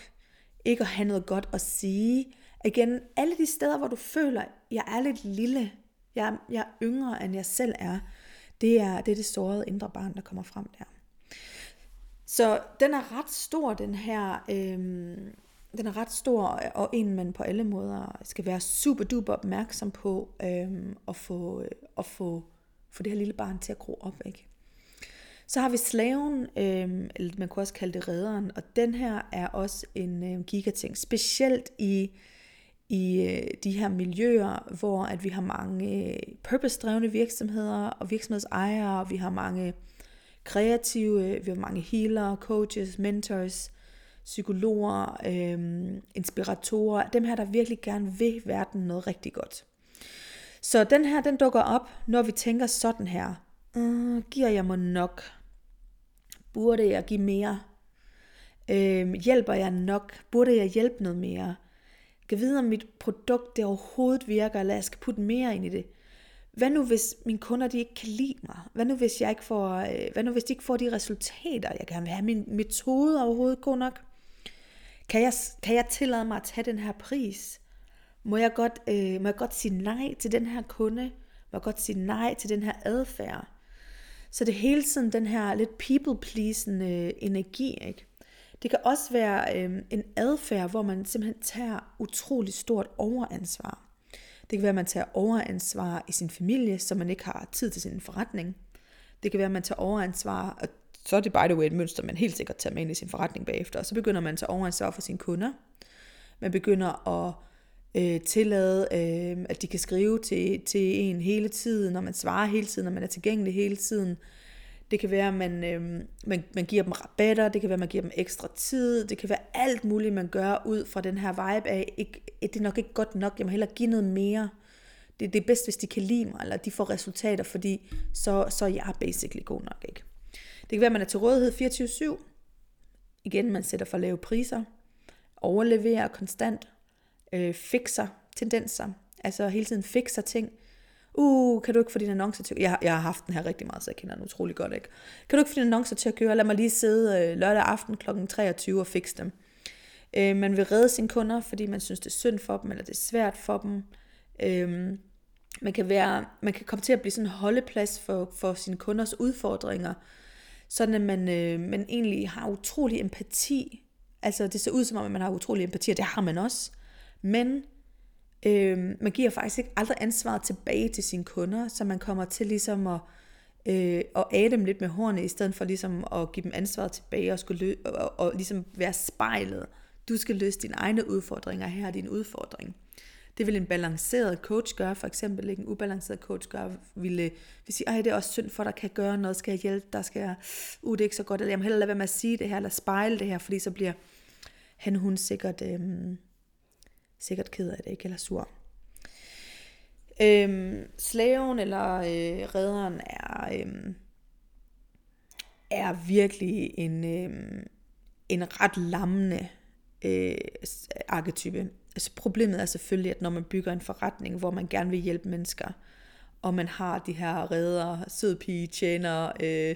ikke 0.65 0.81
at 0.81 0.87
have 0.87 1.07
noget 1.07 1.25
godt 1.25 1.49
at 1.53 1.61
sige. 1.61 2.33
Igen, 2.65 2.99
alle 3.15 3.37
de 3.37 3.45
steder, 3.45 3.77
hvor 3.77 3.87
du 3.87 3.95
føler, 3.95 4.43
jeg 4.71 4.83
er 4.87 5.01
lidt 5.01 5.23
lille, 5.23 5.71
jeg, 6.15 6.37
jeg 6.49 6.61
er 6.61 6.83
yngre, 6.83 7.23
end 7.23 7.35
jeg 7.35 7.45
selv 7.45 7.73
er, 7.79 7.99
det 8.61 8.81
er 8.81 9.01
det, 9.01 9.11
er 9.11 9.15
det 9.15 9.25
sårede 9.25 9.63
indre 9.67 9.89
barn, 9.89 10.13
der 10.13 10.21
kommer 10.21 10.43
frem 10.43 10.65
der. 10.79 10.85
Så 12.25 12.61
den 12.79 12.93
er 12.93 13.19
ret 13.19 13.29
stor, 13.29 13.73
den 13.73 13.95
her 13.95 14.45
øhm, 14.49 15.35
den 15.77 15.87
er 15.87 15.97
ret 15.97 16.11
stor, 16.11 16.43
og 16.75 16.89
en 16.93 17.15
man 17.15 17.33
på 17.33 17.43
alle 17.43 17.63
måder 17.63 18.19
skal 18.23 18.45
være 18.45 18.59
super 18.59 19.03
duper 19.03 19.33
opmærksom 19.33 19.91
på, 19.91 20.29
øhm, 20.43 20.97
at, 21.07 21.15
få, 21.15 21.61
øh, 21.61 21.67
at 21.97 22.05
få, 22.05 22.43
få 22.91 23.03
det 23.03 23.11
her 23.11 23.17
lille 23.17 23.33
barn 23.33 23.59
til 23.59 23.71
at 23.71 23.79
gro 23.79 23.97
op. 24.01 24.21
Ikke? 24.25 24.47
Så 25.47 25.61
har 25.61 25.69
vi 25.69 25.77
slaven, 25.77 26.47
øhm, 26.57 27.09
eller 27.15 27.33
man 27.37 27.47
kunne 27.47 27.63
også 27.63 27.73
kalde 27.73 27.93
det 27.93 28.07
redderen, 28.07 28.51
og 28.55 28.63
den 28.75 28.93
her 28.93 29.21
er 29.31 29.47
også 29.47 29.85
en 29.95 30.33
øhm, 30.33 30.43
gigating, 30.43 30.97
specielt 30.97 31.69
i, 31.77 32.11
i 32.89 33.21
øh, 33.21 33.47
de 33.63 33.71
her 33.71 33.89
miljøer, 33.89 34.73
hvor 34.79 35.03
at 35.03 35.23
vi 35.23 35.29
har 35.29 35.41
mange 35.41 36.13
øh, 36.13 36.35
purpose-drevne 36.43 37.11
virksomheder 37.11 37.87
og 37.87 38.11
virksomhedsejere, 38.11 38.99
og 38.99 39.09
vi 39.09 39.15
har 39.15 39.29
mange 39.29 39.73
kreative, 40.43 41.25
øh, 41.25 41.45
vi 41.45 41.51
har 41.51 41.59
mange 41.59 41.81
healer, 41.81 42.35
coaches, 42.35 42.99
mentors, 42.99 43.71
psykologer, 44.25 45.17
øh, 45.25 46.01
inspiratorer, 46.15 47.09
dem 47.09 47.23
her, 47.23 47.35
der 47.35 47.45
virkelig 47.45 47.81
gerne 47.81 48.13
vil 48.17 48.41
verden 48.45 48.81
noget 48.81 49.07
rigtig 49.07 49.33
godt. 49.33 49.65
Så 50.61 50.83
den 50.83 51.05
her, 51.05 51.21
den 51.21 51.37
dukker 51.37 51.61
op, 51.61 51.89
når 52.07 52.21
vi 52.21 52.31
tænker 52.31 52.67
sådan 52.67 53.07
her. 53.07 53.33
Uh, 53.75 54.23
giver 54.31 54.49
jeg 54.49 54.65
mig 54.65 54.77
nok? 54.77 55.21
Burde 56.53 56.89
jeg 56.89 57.05
give 57.05 57.21
mere? 57.21 57.59
Øh, 58.71 59.13
hjælper 59.13 59.53
jeg 59.53 59.71
nok? 59.71 60.13
Burde 60.31 60.57
jeg 60.57 60.67
hjælpe 60.67 61.03
noget 61.03 61.17
mere? 61.17 61.55
Kan 62.29 62.39
vide, 62.39 62.59
om 62.59 62.65
mit 62.65 62.85
produkt 62.99 63.57
det 63.57 63.65
overhovedet 63.65 64.27
virker, 64.27 64.59
eller 64.59 64.73
jeg 64.73 64.83
skal 64.83 64.99
putte 64.99 65.21
mere 65.21 65.55
ind 65.55 65.65
i 65.65 65.69
det. 65.69 65.85
Hvad 66.51 66.69
nu 66.69 66.85
hvis 66.85 67.15
mine 67.25 67.39
kunder 67.39 67.67
de 67.67 67.79
ikke 67.79 67.93
kan 67.93 68.09
lide 68.09 68.35
mig? 68.43 68.57
Hvad 68.73 68.85
nu 68.85 68.95
hvis 68.95 69.21
jeg 69.21 69.29
ikke 69.29 69.43
får, 69.43 69.69
øh, 69.75 70.13
hvad 70.13 70.23
nu 70.23 70.31
hvis 70.31 70.43
de 70.43 70.53
ikke 70.53 70.63
får 70.63 70.77
de 70.77 70.91
resultater, 70.91 71.69
jeg 71.79 71.87
gerne 71.87 72.01
vil 72.01 72.11
have? 72.11 72.25
Min 72.25 72.43
metode 72.47 73.23
overhovedet 73.23 73.61
god 73.61 73.77
nok? 73.77 73.99
Kan 75.09 75.21
jeg, 75.21 75.33
kan 75.63 75.75
jeg 75.75 75.85
tillade 75.89 76.25
mig 76.25 76.37
at 76.37 76.43
tage 76.43 76.65
den 76.65 76.79
her 76.79 76.91
pris? 76.91 77.61
Må 78.23 78.37
jeg, 78.37 78.53
godt, 78.53 78.79
øh, 78.87 79.21
må 79.21 79.27
jeg 79.27 79.35
godt 79.35 79.55
sige 79.55 79.77
nej 79.83 80.13
til 80.19 80.31
den 80.31 80.45
her 80.45 80.61
kunde? 80.61 81.03
Må 81.51 81.57
jeg 81.57 81.61
godt 81.61 81.81
sige 81.81 82.05
nej 82.05 82.33
til 82.33 82.49
den 82.49 82.63
her 82.63 82.73
adfærd? 82.85 83.47
Så 84.31 84.45
det 84.45 84.53
er 84.53 84.59
hele 84.59 84.83
tiden 84.83 85.11
den 85.11 85.27
her 85.27 85.53
lidt 85.53 85.77
people-pleasende 85.77 86.85
øh, 86.85 87.13
energi, 87.17 87.77
ikke? 87.81 88.07
Det 88.61 88.69
kan 88.69 88.79
også 88.85 89.11
være 89.11 89.57
øh, 89.57 89.81
en 89.89 90.03
adfærd, 90.15 90.69
hvor 90.69 90.81
man 90.81 91.05
simpelthen 91.05 91.41
tager 91.41 91.95
utrolig 91.99 92.53
stort 92.53 92.87
overansvar. 92.97 93.79
Det 94.41 94.59
kan 94.59 94.61
være, 94.61 94.69
at 94.69 94.75
man 94.75 94.85
tager 94.85 95.05
overansvar 95.13 96.03
i 96.07 96.11
sin 96.11 96.29
familie, 96.29 96.79
så 96.79 96.95
man 96.95 97.09
ikke 97.09 97.25
har 97.25 97.49
tid 97.51 97.69
til 97.69 97.81
sin 97.81 98.01
forretning. 98.01 98.55
Det 99.23 99.31
kan 99.31 99.37
være, 99.37 99.45
at 99.45 99.51
man 99.51 99.63
tager 99.63 99.79
overansvar, 99.79 100.57
og 100.61 100.67
så 101.05 101.15
er 101.15 101.19
det 101.19 101.33
by 101.33 101.45
the 101.45 101.55
way 101.55 101.65
et 101.65 101.73
mønster, 101.73 102.03
man 102.03 102.17
helt 102.17 102.37
sikkert 102.37 102.57
tager 102.57 102.73
med 102.73 102.81
ind 102.81 102.91
i 102.91 102.93
sin 102.93 103.09
forretning 103.09 103.45
bagefter. 103.45 103.79
Og 103.79 103.85
så 103.85 103.95
begynder 103.95 104.21
man 104.21 104.33
at 104.33 104.73
tage 104.73 104.91
for 104.93 105.01
sine 105.01 105.17
kunder. 105.17 105.51
Man 106.39 106.51
begynder 106.51 107.07
at 107.07 107.33
øh, 107.95 108.21
tillade, 108.21 108.87
øh, 108.91 109.45
at 109.49 109.61
de 109.61 109.67
kan 109.67 109.79
skrive 109.79 110.19
til, 110.19 110.61
til 110.65 110.99
en 110.99 111.21
hele 111.21 111.49
tiden, 111.49 111.93
når 111.93 112.01
man 112.01 112.13
svarer 112.13 112.45
hele 112.45 112.67
tiden, 112.67 112.85
når 112.85 112.91
man 112.91 113.03
er 113.03 113.07
tilgængelig 113.07 113.53
hele 113.53 113.75
tiden. 113.75 114.17
Det 114.91 114.99
kan 114.99 115.11
være, 115.11 115.27
at 115.27 115.33
man, 115.33 115.63
øh, 115.63 116.01
man, 116.25 116.43
man 116.55 116.65
giver 116.65 116.83
dem 116.83 116.91
rabatter, 116.91 117.49
det 117.49 117.61
kan 117.61 117.69
være, 117.69 117.73
at 117.73 117.79
man 117.79 117.87
giver 117.87 118.01
dem 118.01 118.11
ekstra 118.17 118.47
tid, 118.55 119.07
det 119.07 119.17
kan 119.17 119.29
være 119.29 119.39
alt 119.53 119.83
muligt, 119.83 120.13
man 120.13 120.27
gør 120.27 120.61
ud 120.65 120.85
fra 120.85 121.01
den 121.01 121.17
her 121.17 121.29
vibe 121.29 121.69
af, 121.69 121.93
ikke, 121.97 122.21
det 122.41 122.55
er 122.55 122.61
nok 122.61 122.77
ikke 122.77 122.93
godt 122.93 123.15
nok, 123.15 123.33
jeg 123.37 123.45
må 123.45 123.51
hellere 123.51 123.69
give 123.75 123.89
noget 123.89 124.05
mere. 124.05 124.49
Det, 125.19 125.33
det 125.33 125.41
er 125.41 125.45
bedst, 125.45 125.65
hvis 125.65 125.77
de 125.77 125.87
kan 125.87 126.03
lide 126.03 126.25
mig, 126.25 126.39
eller 126.41 126.57
de 126.57 126.71
får 126.71 126.89
resultater, 126.89 127.43
fordi 127.43 127.91
så, 128.13 128.45
så 128.49 128.65
er 128.65 128.69
jeg 128.69 128.93
basically 128.99 129.45
god 129.45 129.61
nok. 129.61 129.85
Ikke? 129.87 130.03
Det 130.69 130.69
kan 130.69 130.79
være, 130.79 130.85
at 130.85 130.91
man 130.91 131.01
er 131.01 131.05
til 131.05 131.19
rådighed 131.19 131.51
24-7. 132.17 132.17
Igen, 133.23 133.51
man 133.51 133.63
sætter 133.63 133.85
for 133.85 133.97
lave 133.97 134.17
priser, 134.17 134.63
overleverer 135.37 136.07
konstant, 136.07 136.67
øh, 137.33 137.53
fikser 137.53 138.07
tendenser, 138.35 138.89
altså 139.23 139.47
hele 139.47 139.65
tiden 139.65 139.83
fikser 139.83 140.21
ting, 140.21 140.51
uh, 141.13 141.61
kan 141.61 141.73
du 141.73 141.79
ikke 141.79 141.91
få 141.91 141.99
din 141.99 142.09
annonce 142.09 142.43
til 142.43 142.57
jeg, 142.59 142.77
jeg 142.81 142.93
har 142.93 143.01
haft 143.01 143.27
den 143.27 143.33
her 143.33 143.45
rigtig 143.45 143.67
meget, 143.67 143.83
så 143.83 143.91
jeg 143.91 143.95
kender 143.95 144.15
den 144.15 144.23
utrolig 144.23 144.55
godt, 144.55 144.73
ikke? 144.73 144.87
Kan 145.29 145.37
du 145.37 145.41
ikke 145.41 145.49
få 145.49 145.55
din 145.55 145.63
annonce 145.63 145.95
til 145.95 146.09
at 146.09 146.15
køre? 146.15 146.35
Lad 146.35 146.45
mig 146.45 146.55
lige 146.55 146.69
sidde 146.69 147.31
øh, 147.31 147.37
lørdag 147.37 147.63
aften 147.63 147.97
kl. 147.97 148.09
23 148.29 148.79
og 148.79 148.87
fikse 148.87 149.15
dem. 149.17 149.31
Øh, 150.17 150.35
man 150.35 150.57
vil 150.57 150.65
redde 150.65 150.89
sine 150.89 151.07
kunder, 151.07 151.41
fordi 151.41 151.67
man 151.67 151.79
synes, 151.79 151.99
det 151.99 152.05
er 152.05 152.11
synd 152.11 152.39
for 152.39 152.57
dem, 152.57 152.71
eller 152.71 152.83
det 152.83 152.91
er 152.91 152.97
svært 152.97 153.37
for 153.37 153.57
dem. 153.57 153.83
Øh, 154.43 154.97
man 155.61 155.73
kan, 155.73 155.89
være, 155.89 156.25
man 156.41 156.53
kan 156.53 156.65
komme 156.65 156.81
til 156.81 156.93
at 156.93 157.01
blive 157.01 157.11
sådan 157.11 157.25
en 157.25 157.31
holdeplads 157.31 157.99
for, 157.99 158.31
for 158.35 158.53
sine 158.53 158.77
kunders 158.77 159.19
udfordringer, 159.19 159.93
sådan 160.73 160.95
at 160.95 161.01
man, 161.01 161.29
øh, 161.29 161.59
man 161.59 161.85
egentlig 161.89 162.29
har 162.29 162.49
utrolig 162.49 162.99
empati. 162.99 163.85
Altså 164.21 164.47
det 164.47 164.61
ser 164.61 164.71
ud 164.71 164.83
som 164.83 164.97
om, 164.97 165.05
at 165.05 165.11
man 165.11 165.21
har 165.21 165.29
utrolig 165.29 165.63
empati, 165.63 165.91
og 165.91 165.97
det 165.97 166.05
har 166.05 166.21
man 166.21 166.37
også. 166.37 166.71
Men 167.21 167.63
Øh, 168.45 168.77
man 169.01 169.11
giver 169.11 169.29
faktisk 169.29 169.57
ikke 169.57 169.71
aldrig 169.75 169.97
ansvaret 170.01 170.43
tilbage 170.43 170.89
til 170.89 171.03
sine 171.03 171.23
kunder, 171.23 171.67
så 171.67 171.83
man 171.83 171.99
kommer 171.99 172.25
til 172.25 172.47
ligesom 172.47 172.87
at, 172.87 172.99
øh, 173.65 174.01
at 174.15 174.25
æde 174.33 174.51
dem 174.51 174.65
lidt 174.65 174.81
med 174.81 174.89
hårene, 174.89 175.23
i 175.23 175.27
stedet 175.27 175.55
for 175.55 175.65
ligesom 175.65 176.03
at 176.11 176.31
give 176.31 176.43
dem 176.43 176.51
ansvaret 176.55 176.91
tilbage 176.91 177.33
og, 177.33 177.39
skulle 177.39 177.59
lø- 177.59 177.89
og, 177.89 178.19
og 178.19 178.31
ligesom 178.35 178.65
være 178.75 178.93
spejlet. 178.93 179.65
Du 180.09 180.17
skal 180.17 180.35
løse 180.35 180.59
dine 180.59 180.75
egne 180.75 181.09
udfordringer, 181.09 181.67
her 181.67 181.87
er 181.87 181.91
din 181.91 182.09
udfordring. 182.09 182.75
Det 183.37 183.47
vil 183.47 183.55
en 183.55 183.65
balanceret 183.65 184.39
coach 184.41 184.75
gøre, 184.75 184.95
for 184.95 185.07
eksempel 185.07 185.49
ikke 185.49 185.59
en 185.59 185.67
ubalanceret 185.67 186.19
coach 186.19 186.49
gøre, 186.49 186.77
ville, 186.95 187.31
vil 187.65 187.73
sige, 187.73 187.97
det 187.97 188.07
er 188.07 188.15
også 188.15 188.31
synd 188.31 188.49
for 188.49 188.63
dig, 188.63 188.75
kan 188.75 188.89
gøre 188.89 189.17
noget, 189.17 189.35
skal 189.35 189.51
jeg 189.51 189.59
hjælpe 189.59 189.87
dig, 189.93 190.05
skal 190.05 190.19
jeg, 190.19 190.35
uh, 190.81 190.97
det 190.97 191.01
er 191.01 191.05
ikke 191.05 191.15
så 191.15 191.23
godt, 191.23 191.41
eller 191.41 191.51
jeg 191.51 191.59
må 191.59 191.63
hellere 191.63 191.79
lade 191.79 191.87
være 191.87 191.95
med 191.95 192.03
at 192.03 192.09
sige 192.09 192.37
det 192.37 192.49
her, 192.49 192.55
eller 192.55 192.69
spejle 192.69 193.19
det 193.19 193.27
her, 193.27 193.37
fordi 193.37 193.59
så 193.59 193.71
bliver 193.71 193.93
han, 194.77 194.95
hun 194.95 195.17
sikkert, 195.17 195.61
øhm, 195.61 196.17
sikkert 197.19 197.51
ked 197.51 197.69
af 197.69 197.77
det, 197.83 197.91
ikke? 197.91 198.03
Eller 198.03 198.17
sur. 198.17 198.49
Øhm, 200.21 200.91
slaven 200.97 201.59
eller 201.59 201.95
øh, 201.95 202.55
redderen 202.55 203.01
er, 203.05 203.59
øhm, 203.59 203.95
er 205.71 205.93
virkelig 206.07 206.73
en, 206.77 207.03
øhm, 207.03 207.67
en 208.29 208.61
ret 208.61 208.77
lammende 208.77 209.49
øh, 210.03 210.35
arketype. 211.07 211.69
Altså 211.95 212.11
problemet 212.15 212.61
er 212.61 212.65
selvfølgelig, 212.65 213.11
at 213.11 213.21
når 213.21 213.29
man 213.29 213.43
bygger 213.43 213.73
en 213.73 213.81
forretning, 213.81 214.37
hvor 214.37 214.51
man 214.51 214.67
gerne 214.67 214.89
vil 214.89 214.99
hjælpe 214.99 215.29
mennesker, 215.29 215.67
og 216.41 216.53
man 216.53 216.67
har 216.67 216.99
de 216.99 217.13
her 217.13 217.51
redder, 217.51 218.03
sødpige, 218.07 218.67
tjener, 218.67 219.31
øh, 219.43 219.75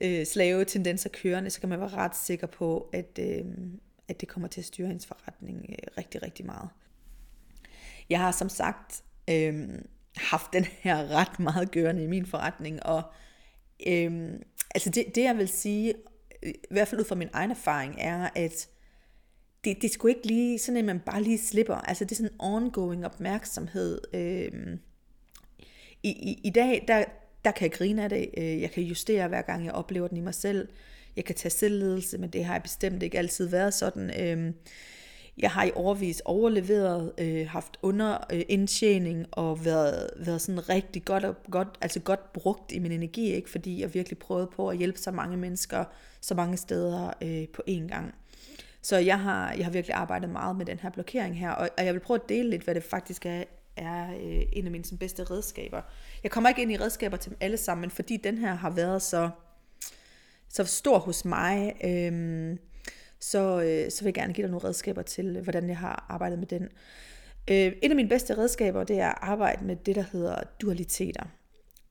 øh, 0.00 0.26
slave 0.26 0.64
tendenser 0.64 1.10
kørende, 1.12 1.50
så 1.50 1.60
kan 1.60 1.68
man 1.68 1.80
være 1.80 1.88
ret 1.88 2.16
sikker 2.16 2.46
på, 2.46 2.90
at, 2.92 3.18
øh, 3.18 3.44
at 4.08 4.20
det 4.20 4.28
kommer 4.28 4.48
til 4.48 4.60
at 4.60 4.64
styre 4.64 4.90
ens 4.90 5.06
forretning 5.06 5.66
øh, 5.68 5.76
rigtig, 5.98 6.22
rigtig 6.22 6.46
meget. 6.46 6.68
Jeg 8.10 8.18
har 8.18 8.32
som 8.32 8.48
sagt 8.48 9.02
øh, 9.30 9.68
haft 10.16 10.52
den 10.52 10.64
her 10.64 11.08
ret 11.08 11.40
meget 11.40 11.70
gørende 11.70 12.04
i 12.04 12.06
min 12.06 12.26
forretning, 12.26 12.82
og 12.82 13.02
øh, 13.86 14.30
altså 14.74 14.90
det, 14.90 15.04
det 15.14 15.22
jeg 15.22 15.36
vil 15.36 15.48
sige, 15.48 15.94
øh, 16.42 16.50
i 16.50 16.54
hvert 16.70 16.88
fald 16.88 17.00
ud 17.00 17.06
fra 17.06 17.14
min 17.14 17.30
egen 17.32 17.50
erfaring, 17.50 17.96
er, 17.98 18.28
at 18.34 18.68
det, 19.64 19.82
det 19.82 19.90
skulle 19.90 20.14
ikke 20.16 20.26
lige 20.26 20.58
sådan, 20.58 20.76
at 20.76 20.84
man 20.84 21.00
bare 21.00 21.22
lige 21.22 21.38
slipper. 21.38 21.74
Altså 21.74 22.04
det 22.04 22.12
er 22.12 22.16
sådan 22.16 22.30
en 22.32 22.40
ongoing 22.40 23.06
opmærksomhed. 23.06 24.00
Øh, 24.14 24.76
i, 26.02 26.10
i, 26.10 26.40
I 26.44 26.50
dag, 26.50 26.84
der, 26.88 27.04
der 27.44 27.50
kan 27.50 27.62
jeg 27.62 27.72
grine 27.72 28.04
af 28.04 28.08
det. 28.08 28.30
Øh, 28.36 28.60
jeg 28.60 28.70
kan 28.70 28.82
justere 28.82 29.28
hver 29.28 29.42
gang, 29.42 29.64
jeg 29.64 29.72
oplever 29.72 30.08
den 30.08 30.16
i 30.16 30.20
mig 30.20 30.34
selv 30.34 30.68
jeg 31.16 31.24
kan 31.24 31.34
tage 31.34 31.50
selvledelse, 31.50 32.18
men 32.18 32.30
det 32.30 32.44
har 32.44 32.54
jeg 32.54 32.62
bestemt 32.62 33.02
ikke 33.02 33.18
altid 33.18 33.46
været 33.46 33.74
sådan. 33.74 34.20
Øh, 34.20 34.52
jeg 35.38 35.50
har 35.50 35.64
i 35.64 35.70
overvis 35.74 36.22
overleveret, 36.24 37.12
øh, 37.18 37.48
haft 37.48 37.78
underindtjening 37.82 39.18
øh, 39.18 39.26
og 39.30 39.64
været, 39.64 40.10
været 40.16 40.40
sådan 40.40 40.68
rigtig 40.68 41.04
godt, 41.04 41.24
og 41.24 41.36
godt, 41.50 41.68
altså 41.80 42.00
godt 42.00 42.32
brugt 42.32 42.72
i 42.72 42.78
min 42.78 42.92
energi, 42.92 43.32
ikke? 43.32 43.50
fordi 43.50 43.80
jeg 43.80 43.94
virkelig 43.94 44.18
prøvede 44.18 44.50
på 44.56 44.68
at 44.68 44.78
hjælpe 44.78 44.98
så 44.98 45.10
mange 45.10 45.36
mennesker, 45.36 45.84
så 46.20 46.34
mange 46.34 46.56
steder 46.56 47.10
øh, 47.22 47.48
på 47.48 47.62
én 47.68 47.88
gang. 47.88 48.14
Så 48.82 48.96
jeg 48.96 49.20
har, 49.20 49.52
jeg 49.52 49.64
har 49.64 49.72
virkelig 49.72 49.94
arbejdet 49.94 50.30
meget 50.30 50.56
med 50.56 50.66
den 50.66 50.78
her 50.78 50.90
blokering 50.90 51.38
her, 51.38 51.50
og, 51.50 51.68
og 51.78 51.84
jeg 51.84 51.94
vil 51.94 52.00
prøve 52.00 52.20
at 52.22 52.28
dele 52.28 52.50
lidt, 52.50 52.62
hvad 52.62 52.74
det 52.74 52.82
faktisk 52.82 53.26
er, 53.26 53.44
er 53.76 54.10
øh, 54.12 54.42
en 54.52 54.64
af 54.64 54.70
mine 54.70 54.84
sådan, 54.84 54.98
bedste 54.98 55.24
redskaber. 55.24 55.82
Jeg 56.22 56.30
kommer 56.30 56.48
ikke 56.48 56.62
ind 56.62 56.72
i 56.72 56.76
redskaber 56.76 57.16
til 57.16 57.30
dem 57.30 57.38
alle 57.40 57.56
sammen, 57.56 57.80
men 57.80 57.90
fordi 57.90 58.16
den 58.16 58.38
her 58.38 58.54
har 58.54 58.70
været 58.70 59.02
så 59.02 59.30
så 60.50 60.64
stor 60.64 60.98
hos 60.98 61.24
mig, 61.24 61.74
øh, 61.84 62.56
så, 63.20 63.62
øh, 63.62 63.90
så 63.90 64.00
vil 64.00 64.06
jeg 64.06 64.14
gerne 64.14 64.32
give 64.32 64.42
dig 64.42 64.50
nogle 64.50 64.68
redskaber 64.68 65.02
til, 65.02 65.40
hvordan 65.40 65.68
jeg 65.68 65.78
har 65.78 66.06
arbejdet 66.08 66.38
med 66.38 66.46
den. 66.46 66.62
Øh, 67.50 67.72
en 67.82 67.90
af 67.90 67.96
mine 67.96 68.08
bedste 68.08 68.38
redskaber, 68.38 68.84
det 68.84 69.00
er 69.00 69.08
at 69.08 69.18
arbejde 69.20 69.64
med 69.64 69.76
det, 69.76 69.96
der 69.96 70.04
hedder 70.12 70.42
dualiteter. 70.60 71.24